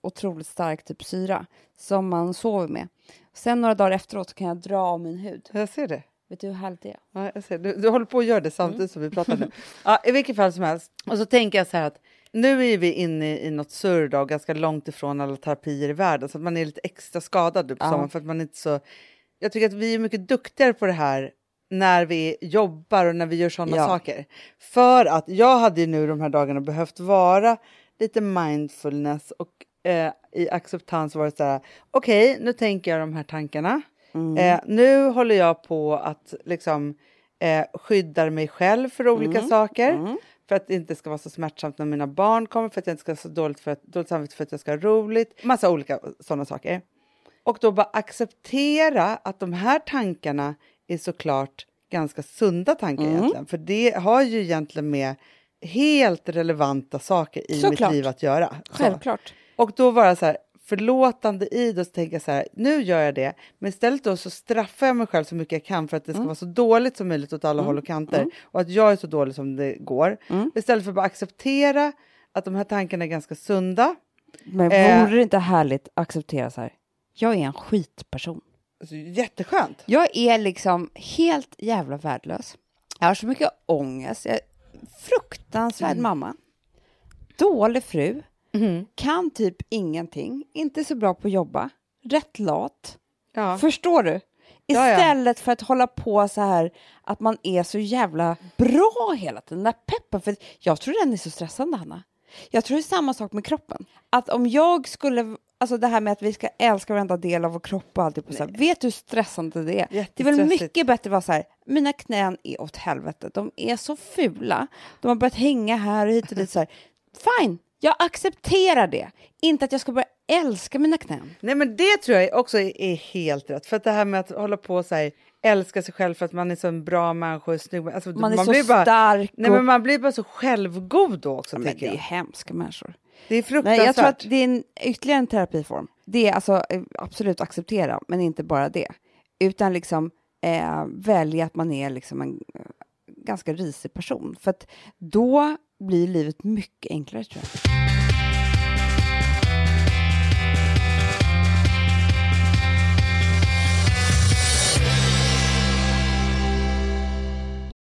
otroligt 0.01 0.47
stark 0.47 0.83
typ 0.85 1.03
syra 1.03 1.45
som 1.77 2.09
man 2.09 2.33
sover 2.33 2.67
med. 2.67 2.87
Sen 3.33 3.61
några 3.61 3.75
dagar 3.75 3.91
efteråt 3.91 4.33
kan 4.33 4.47
jag 4.47 4.57
dra 4.57 4.77
av 4.79 4.99
min 4.99 5.17
hud. 5.17 5.49
Jag 5.53 5.69
ser 5.69 5.87
det. 5.87 6.03
Vet 6.29 6.39
du 6.39 6.47
hur 6.47 6.53
härligt 6.53 6.81
det 6.81 6.89
är? 6.89 6.99
Ja, 7.13 7.31
jag 7.35 7.43
ser. 7.43 7.57
Du, 7.57 7.75
du 7.75 7.89
håller 7.89 8.05
på 8.05 8.19
att 8.19 8.25
göra 8.25 8.39
det 8.39 8.51
samtidigt 8.51 8.79
Mm. 8.79 8.87
som 8.89 9.01
vi 9.01 9.09
pratar 9.09 9.37
nu. 9.37 9.51
Ja, 9.85 9.99
I 10.05 10.11
vilket 10.11 10.35
fall 10.35 10.53
som 10.53 10.63
helst. 10.63 10.91
Och 11.09 11.17
så 11.17 11.25
tänker 11.25 11.57
jag 11.57 11.67
så 11.67 11.77
här 11.77 11.87
att 11.87 11.97
nu 12.33 12.65
är 12.65 12.77
vi 12.77 12.93
inne 12.93 13.39
i 13.39 13.51
något 13.51 13.71
surr 13.71 14.07
då, 14.07 14.25
ganska 14.25 14.53
långt 14.53 14.87
ifrån 14.87 15.21
alla 15.21 15.35
terapier 15.35 15.89
i 15.89 15.93
världen, 15.93 16.29
så 16.29 16.37
att 16.37 16.43
man 16.43 16.57
är 16.57 16.65
lite 16.65 16.81
extra 16.83 17.21
skadad 17.21 17.67
på 17.67 17.75
Ja. 17.79 17.89
sommaren 17.89 18.09
för 18.09 18.19
att 18.19 18.25
man 18.25 18.41
inte 18.41 18.57
så... 18.57 18.79
Jag 19.39 19.51
tycker 19.51 19.67
att 19.67 19.73
vi 19.73 19.95
är 19.95 19.99
mycket 19.99 20.27
duktigare 20.27 20.73
på 20.73 20.85
det 20.85 20.91
här 20.93 21.31
när 21.69 22.05
vi 22.05 22.37
jobbar 22.41 23.05
och 23.05 23.15
när 23.15 23.25
vi 23.25 23.35
gör 23.35 23.49
sådana 23.49 23.77
Ja. 23.77 23.87
saker. 23.87 24.25
För 24.59 25.05
att 25.05 25.23
jag 25.27 25.59
hade 25.59 25.81
ju 25.81 25.87
nu 25.87 26.07
de 26.07 26.21
här 26.21 26.29
dagarna 26.29 26.61
behövt 26.61 26.99
vara 26.99 27.57
lite 27.99 28.21
mindfulness 28.21 29.31
och 29.31 29.49
eh, 29.83 30.11
i 30.31 30.49
acceptans 30.49 31.15
var 31.15 31.25
det 31.25 31.37
så 31.37 31.43
här, 31.43 31.59
okej, 31.91 32.37
nu 32.41 32.53
tänker 32.53 32.91
jag 32.91 32.99
de 32.99 33.13
här 33.13 33.23
tankarna. 33.23 33.81
Mm. 34.13 34.37
Eh, 34.37 34.59
nu 34.65 35.05
håller 35.09 35.35
jag 35.35 35.63
på 35.63 35.93
att 35.95 36.33
liksom 36.45 36.95
eh, 37.39 37.65
skydda 37.73 38.29
mig 38.29 38.47
själv 38.47 38.89
för 38.89 39.07
olika 39.07 39.37
Mm. 39.37 39.49
saker. 39.49 40.15
För 40.49 40.55
att 40.55 40.67
det 40.67 40.73
inte 40.75 40.95
ska 40.95 41.09
vara 41.09 41.17
så 41.17 41.29
smärtsamt 41.29 41.77
när 41.77 41.85
mina 41.85 42.07
barn 42.07 42.47
kommer, 42.47 42.69
för 42.69 42.79
att 42.81 42.87
jag 42.87 42.93
inte 42.93 43.01
ska 43.01 43.11
ha 43.11 43.17
så 43.17 43.27
dåligt, 43.27 43.59
för 43.59 43.71
att, 43.71 43.83
dåligt 43.83 44.09
samvete 44.09 44.35
för 44.35 44.43
att 44.43 44.51
jag 44.51 44.59
ska 44.61 44.71
ha 44.71 44.77
roligt. 44.77 45.43
Massa 45.43 45.69
olika 45.69 45.99
sådana 46.19 46.45
saker. 46.45 46.81
Och 47.43 47.57
då 47.61 47.71
bara 47.71 47.89
acceptera 47.93 49.03
att 49.23 49.39
de 49.39 49.53
här 49.53 49.79
tankarna 49.79 50.55
är 50.87 50.97
såklart 50.97 51.65
ganska 51.91 52.23
sunda 52.23 52.75
tankar 52.75 53.03
Mm. 53.03 53.15
egentligen. 53.15 53.45
För 53.45 53.57
det 53.57 53.95
har 53.97 54.21
ju 54.21 54.41
egentligen 54.41 54.89
med 54.89 55.15
helt 55.61 56.29
relevanta 56.29 56.99
saker 56.99 57.51
i 57.51 57.61
Såklart. 57.61 57.79
mitt 57.79 57.95
liv 57.97 58.07
att 58.07 58.23
göra. 58.23 58.55
Så. 58.71 58.83
Självklart. 58.83 59.33
Och 59.61 59.71
då 59.75 59.91
vara 59.91 60.15
så 60.15 60.25
här 60.25 60.37
förlåtande 60.65 61.55
i 61.55 61.73
det 61.73 61.81
och 61.81 61.91
tänka 61.93 62.19
så 62.19 62.31
här, 62.31 62.47
nu 62.53 62.81
gör 62.81 63.01
jag 63.01 63.15
det, 63.15 63.33
men 63.59 63.69
istället 63.69 64.03
då 64.03 64.17
så 64.17 64.29
straffar 64.29 64.87
jag 64.87 64.95
mig 64.95 65.07
själv 65.07 65.23
så 65.23 65.35
mycket 65.35 65.51
jag 65.51 65.65
kan 65.65 65.87
för 65.87 65.97
att 65.97 66.05
det 66.05 66.13
ska 66.13 66.23
vara 66.23 66.35
så 66.35 66.45
dåligt 66.45 66.97
som 66.97 67.07
möjligt 67.07 67.33
åt 67.33 67.45
alla 67.45 67.61
håll 67.63 67.77
och 67.77 67.85
kanter 67.85 68.25
och 68.41 68.61
att 68.61 68.69
jag 68.69 68.91
är 68.91 68.95
så 68.95 69.07
dålig 69.07 69.35
som 69.35 69.55
det 69.55 69.75
går. 69.79 70.17
Istället 70.55 70.83
för 70.83 70.91
att 70.91 70.95
bara 70.95 71.05
acceptera 71.05 71.91
att 72.31 72.45
de 72.45 72.55
här 72.55 72.63
tankarna 72.63 73.05
är 73.05 73.09
ganska 73.09 73.35
sunda. 73.35 73.95
Men 74.43 74.71
Eh. 74.71 75.03
vore 75.05 75.15
det 75.15 75.21
inte 75.21 75.37
härligt 75.37 75.87
att 75.93 76.01
acceptera 76.01 76.49
så 76.49 76.61
här? 76.61 76.73
Jag 77.13 77.33
är 77.35 77.37
en 77.39 77.53
skitperson. 77.53 78.41
Alltså, 78.79 78.95
jätteskönt. 78.95 79.83
Jag 79.85 80.17
är 80.17 80.37
liksom 80.37 80.89
helt 80.95 81.55
jävla 81.57 81.97
värdelös. 81.97 82.57
Jag 82.99 83.07
har 83.07 83.15
så 83.15 83.27
mycket 83.27 83.49
ångest. 83.65 84.25
Jag 84.25 84.35
är 84.35 84.41
fruktansvärd 84.99 85.97
mamma. 85.97 86.35
Dålig 87.37 87.83
fru. 87.83 88.21
Kan 88.95 89.31
typ 89.31 89.55
ingenting. 89.69 90.43
Inte 90.53 90.83
så 90.83 90.95
bra 90.95 91.13
på 91.13 91.27
att 91.27 91.33
jobba. 91.33 91.69
Rätt 92.03 92.39
lat. 92.39 92.97
Ja. 93.33 93.57
Förstår 93.57 94.03
du? 94.03 94.19
Ja, 94.65 94.87
ja. 94.87 94.91
Istället 94.91 95.39
för 95.39 95.51
att 95.51 95.61
hålla 95.61 95.87
på 95.87 96.27
så 96.27 96.41
här 96.41 96.71
att 97.03 97.19
man 97.19 97.37
är 97.43 97.63
så 97.63 97.79
jävla 97.79 98.37
bra 98.57 99.15
hela 99.17 99.41
tiden. 99.41 99.63
Den 99.63 99.73
där 99.73 99.79
peppen. 99.85 100.21
För 100.21 100.35
jag 100.59 100.79
tror 100.79 101.05
den 101.05 101.13
är 101.13 101.17
så 101.17 101.29
stressande, 101.29 101.77
Hanna. 101.77 102.03
Jag 102.49 102.65
tror 102.65 102.77
det 102.77 102.81
är 102.81 102.83
samma 102.83 103.13
sak 103.13 103.31
med 103.33 103.45
kroppen. 103.45 103.85
Att 104.09 104.29
om 104.29 104.47
jag 104.47 104.87
skulle... 104.87 105.37
Alltså 105.57 105.77
det 105.77 105.87
här 105.87 106.01
med 106.01 106.13
att 106.13 106.21
vi 106.21 106.33
ska 106.33 106.47
älska 106.47 106.93
varenda 106.93 107.17
del 107.17 107.45
av 107.45 107.51
vår 107.51 107.59
kropp 107.59 107.97
och 107.97 108.03
alltid 108.03 108.25
på 108.25 108.33
så 108.33 108.43
här, 108.43 108.51
Vet 108.57 108.81
du 108.81 108.87
hur 108.87 108.91
stressande 108.91 109.63
det 109.63 109.79
är? 109.79 109.87
Det 110.13 110.19
är 110.19 110.23
väl 110.23 110.45
mycket 110.45 110.87
bättre 110.87 111.07
att 111.07 111.11
vara 111.11 111.21
så 111.21 111.31
här, 111.31 111.43
mina 111.65 111.93
knän 111.93 112.37
är 112.43 112.61
åt 112.61 112.75
helvete. 112.75 113.29
De 113.33 113.51
är 113.55 113.75
så 113.75 113.95
fula. 113.95 114.67
De 115.01 115.07
har 115.07 115.15
börjat 115.15 115.35
hänga 115.35 115.75
här 115.75 116.07
och 116.07 116.13
hit 116.13 116.31
och 116.31 116.37
dit. 116.37 116.49
Så 116.49 116.59
här. 116.59 116.67
Fine, 117.39 117.57
jag 117.83 117.95
accepterar 117.99 118.87
det. 118.87 119.11
Inte 119.41 119.65
att 119.65 119.71
jag 119.71 119.81
ska 119.81 119.91
börja 119.91 120.07
älska 120.31 120.79
mina 120.79 120.97
knän. 120.97 121.35
Nej 121.39 121.55
men 121.55 121.75
det 121.75 121.97
tror 122.03 122.17
jag 122.17 122.39
också 122.39 122.59
är, 122.59 122.81
är 122.81 122.95
helt 122.95 123.49
rätt. 123.49 123.65
För 123.65 123.75
att 123.77 123.83
det 123.83 123.91
här 123.91 124.05
med 124.05 124.19
att 124.19 124.29
hålla 124.31 124.57
på 124.57 124.83
så 124.83 124.95
här, 124.95 125.11
älska 125.43 125.81
sig 125.81 125.93
själv 125.93 126.13
för 126.13 126.25
att 126.25 126.31
man 126.33 126.51
är 126.51 126.55
så 126.55 126.67
en 126.67 126.83
bra 126.83 127.13
människa 127.13 127.51
och 127.51 127.61
snygg. 127.61 127.87
Alltså, 127.89 128.09
Man 128.09 128.33
är 128.33 128.37
så 128.37 128.51
blir 128.51 128.63
bara, 128.63 128.81
stark. 128.81 129.31
Nej 129.37 129.49
och- 129.49 129.55
men 129.55 129.65
man 129.65 129.83
blir 129.83 129.99
bara 129.99 130.11
så 130.11 130.23
självgod 130.23 131.19
då 131.19 131.37
också 131.39 131.57
men 131.57 131.65
det 131.65 131.71
tycker 131.73 131.87
är 131.87 131.91
jag. 131.91 131.97
hemska 131.99 132.53
människor. 132.53 132.93
Det 133.27 133.35
är 133.35 133.37
Nej, 133.37 133.43
fruktansvärt. 133.43 133.85
jag 133.85 133.95
tror 133.95 134.05
att 134.05 134.19
det 134.29 134.35
är 134.35 134.43
en, 134.43 134.63
ytterligare 134.81 135.19
en 135.19 135.27
terapiform. 135.27 135.87
Det 136.05 136.27
är 136.27 136.33
alltså 136.33 136.63
eh, 136.69 136.81
absolut 136.99 137.41
acceptera, 137.41 137.99
men 138.07 138.21
inte 138.21 138.43
bara 138.43 138.69
det. 138.69 138.87
Utan 139.39 139.73
liksom 139.73 140.11
eh, 140.43 140.85
välja 140.87 141.45
att 141.45 141.55
man 141.55 141.71
är 141.71 141.89
liksom 141.89 142.21
en 142.21 142.39
eh, 142.55 142.61
ganska 143.07 143.53
risig 143.53 143.93
person. 143.93 144.35
För 144.39 144.49
att 144.49 144.67
då 144.97 145.57
blir 145.81 146.07
livet 146.07 146.43
mycket 146.43 146.91
enklare 146.91 147.23
tror 147.23 147.43
jag. 147.43 147.71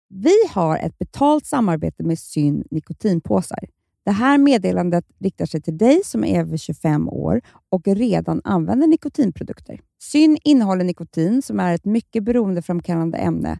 Vi 0.09 0.35
har 0.49 0.77
ett 0.77 0.97
betalt 0.97 1.45
samarbete 1.45 2.03
med 2.03 2.19
Syn 2.19 2.63
nikotinpåsar. 2.71 3.59
Det 4.05 4.11
här 4.11 4.37
meddelandet 4.37 5.05
riktar 5.19 5.45
sig 5.45 5.61
till 5.61 5.77
dig 5.77 6.01
som 6.05 6.23
är 6.23 6.39
över 6.39 6.57
25 6.57 7.09
år 7.09 7.41
och 7.69 7.87
redan 7.87 8.41
använder 8.43 8.87
nikotinprodukter. 8.87 9.81
Syn 10.01 10.37
innehåller 10.43 10.83
nikotin 10.83 11.41
som 11.41 11.59
är 11.59 11.75
ett 11.75 11.85
mycket 11.85 12.23
beroendeframkallande 12.23 13.17
ämne 13.17 13.59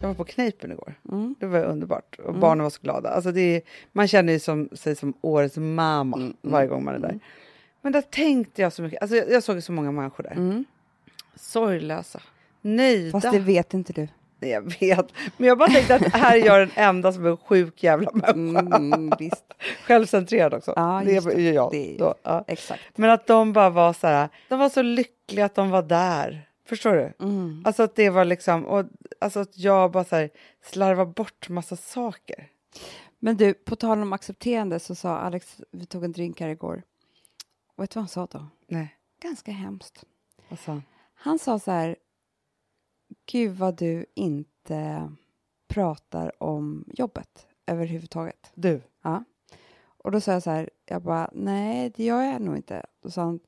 Jag 0.00 0.08
var 0.08 0.14
på 0.14 0.24
Kneipen 0.24 0.72
igår. 0.72 0.94
Mm. 1.12 1.34
Det 1.40 1.46
var 1.46 1.64
underbart. 1.64 2.18
Och 2.24 2.34
barnen 2.34 2.62
var 2.62 2.70
så 2.70 2.80
glada. 2.82 3.08
Alltså 3.10 3.32
det 3.32 3.40
är, 3.56 3.62
man 3.92 4.08
känner 4.08 4.32
ju 4.32 4.38
som, 4.38 4.68
sig 4.72 4.96
som 4.96 5.14
årets 5.20 5.56
mamma 5.56 6.16
Mm, 6.16 6.36
varje 6.42 6.68
gång 6.68 6.84
man 6.84 6.94
är 6.94 6.98
där. 6.98 7.18
Men 7.82 7.92
där 7.92 8.00
tänkte 8.02 8.62
jag 8.62 8.72
så 8.72 8.82
mycket. 8.82 9.02
Alltså 9.02 9.16
jag, 9.16 9.30
jag 9.30 9.42
såg 9.42 9.62
så 9.62 9.72
många 9.72 9.92
människor 9.92 10.22
där. 10.24 10.30
Mm. 10.32 10.64
Sorglösa. 11.36 12.20
Nöjda. 12.60 13.20
Fast 13.20 13.32
det 13.32 13.38
vet 13.38 13.74
inte 13.74 13.92
du. 13.92 14.08
Nej, 14.38 14.50
jag 14.50 14.62
vet. 14.80 15.06
Men 15.36 15.48
jag 15.48 15.58
bara 15.58 15.68
tänkte 15.68 15.94
att 15.94 16.02
här 16.12 16.36
är 16.36 16.46
jag 16.46 16.60
den 16.60 16.70
enda 16.74 17.12
som 17.12 17.26
är 17.26 17.30
en 17.30 17.36
sjuk 17.36 17.82
jävla 17.82 18.10
människa. 18.14 18.76
Mm, 18.76 19.12
visst. 19.18 19.44
Självcentrerad 19.86 20.54
också. 20.54 20.72
Ja, 20.76 21.02
det 21.04 21.16
är 21.16 21.38
ju 21.38 21.52
jag. 21.52 21.70
Det 21.72 21.94
är- 22.00 22.14
ja. 22.22 22.44
Exakt. 22.46 22.80
Men 22.98 23.10
att 23.10 23.26
de 23.26 23.52
bara 23.52 23.70
var 23.70 23.92
så 23.92 24.06
här, 24.06 24.28
de 24.48 24.58
var 24.58 24.68
så 24.68 24.82
lyckliga 24.82 25.44
att 25.44 25.54
de 25.54 25.70
var 25.70 25.82
där. 25.82 26.46
Förstår 26.70 26.94
du? 26.94 27.12
Mm. 27.24 27.62
Alltså 27.66 27.82
att 27.82 27.94
det 27.94 28.10
var 28.10 28.24
liksom, 28.24 28.66
och, 28.66 28.84
alltså 29.20 29.40
att 29.40 29.58
jag 29.58 29.90
bara 29.90 30.04
så 30.04 30.16
här, 30.16 30.30
slarvar 30.62 31.06
bort 31.06 31.48
massa 31.48 31.76
saker. 31.76 32.48
Men 33.18 33.36
du, 33.36 33.54
på 33.54 33.76
tal 33.76 34.02
om 34.02 34.12
accepterande 34.12 34.80
så 34.80 34.94
sa 34.94 35.18
Alex, 35.18 35.60
vi 35.70 35.86
tog 35.86 36.04
en 36.04 36.12
drink 36.12 36.40
här 36.40 36.48
igår. 36.48 36.82
Och 37.76 37.82
vet 37.82 37.90
du 37.90 37.94
vad 37.94 38.02
han 38.02 38.08
sa 38.08 38.26
då? 38.26 38.46
Nej, 38.66 38.96
Ganska 39.22 39.52
hemskt. 39.52 40.04
vad 40.48 40.58
sa 40.58 40.72
han? 40.72 40.82
Han 41.14 41.38
sa 41.38 41.58
så 41.58 41.70
här, 41.70 41.96
gud 43.32 43.56
vad 43.56 43.76
du 43.76 44.06
inte 44.14 45.12
pratar 45.68 46.42
om 46.42 46.84
jobbet 46.94 47.46
överhuvudtaget. 47.66 48.52
Du. 48.54 48.82
Ja. 49.02 49.24
Och 49.82 50.10
då 50.10 50.20
sa 50.20 50.32
jag 50.32 50.42
så 50.42 50.50
här, 50.50 50.70
jag 50.86 51.02
bara, 51.02 51.30
nej 51.32 51.92
det 51.96 52.04
gör 52.04 52.22
jag 52.22 52.42
nog 52.42 52.56
inte. 52.56 52.86
Då 53.02 53.10
sa 53.10 53.22
han, 53.22 53.40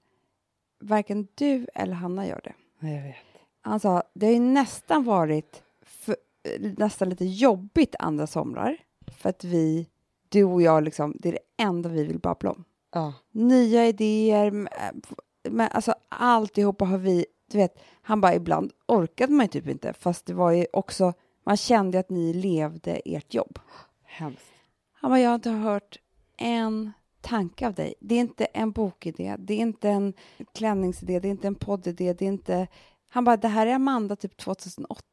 varken 0.81 1.29
du 1.35 1.67
eller 1.75 1.95
Hanna 1.95 2.27
gör 2.27 2.41
det. 2.45 2.53
Jag 2.91 3.03
vet. 3.03 3.17
Han 3.61 3.81
sa, 3.81 4.03
det 4.15 4.27
har 4.27 4.33
ju 4.33 4.41
nästan 4.41 5.05
varit 5.05 5.63
för, 5.83 6.17
nästan 6.79 7.09
lite 7.09 7.25
jobbigt 7.25 7.95
andra 7.99 8.27
somrar. 8.27 8.77
För 9.19 9.29
att 9.29 9.45
vi, 9.45 9.89
du 10.29 10.45
och 10.45 10.63
jag, 10.63 10.83
liksom, 10.83 11.17
det 11.19 11.29
är 11.29 11.33
det 11.33 11.65
enda 11.65 11.89
vi 11.89 12.05
vill 12.05 12.19
babbla 12.19 12.51
om. 12.51 12.65
Ja. 12.93 13.15
Nya 13.31 13.87
idéer, 13.87 14.51
men 15.51 15.69
alltså 15.73 15.95
alltihopa 16.09 16.85
har 16.85 16.99
vi, 16.99 17.27
du 17.51 17.59
vet, 17.59 17.79
han 18.03 18.21
bara 18.21 18.35
ibland 18.35 18.73
orkade 18.87 19.33
man 19.33 19.47
ju 19.47 19.51
typ 19.51 19.69
inte. 19.69 19.93
Fast 19.93 20.27
det 20.27 20.35
var 20.35 20.51
ju 20.51 20.67
också, 20.73 21.13
man 21.45 21.57
kände 21.57 21.99
att 21.99 22.11
ni 22.11 22.33
levde 22.33 23.01
ert 23.05 23.35
jobb. 23.35 23.59
Hemskt. 24.05 24.53
Han 24.93 25.11
bara, 25.11 25.21
jag 25.21 25.31
har 25.31 25.35
inte 25.35 25.51
hört 25.51 25.99
en 26.37 26.93
tanke 27.23 27.67
av 27.67 27.75
dig. 27.75 27.95
Det 28.01 28.15
är 28.15 28.21
inte 28.21 28.45
en 28.45 28.73
bokidé, 28.73 29.37
det 29.39 29.55
är 29.55 29.59
inte 29.59 29.89
en 29.89 30.15
klänningsidé, 30.55 31.21
det 31.21 31.29
är 31.29 31.31
inte 31.31 31.47
en 31.47 31.55
poddidé, 31.55 32.13
det 32.13 32.25
är 32.25 32.29
inte... 32.29 32.67
Han 33.09 33.25
bara, 33.25 33.37
det 33.37 33.49
här 33.49 33.67
är 33.67 33.75
Amanda 33.75 34.17
typ 34.17 34.37
2008. 34.37 35.05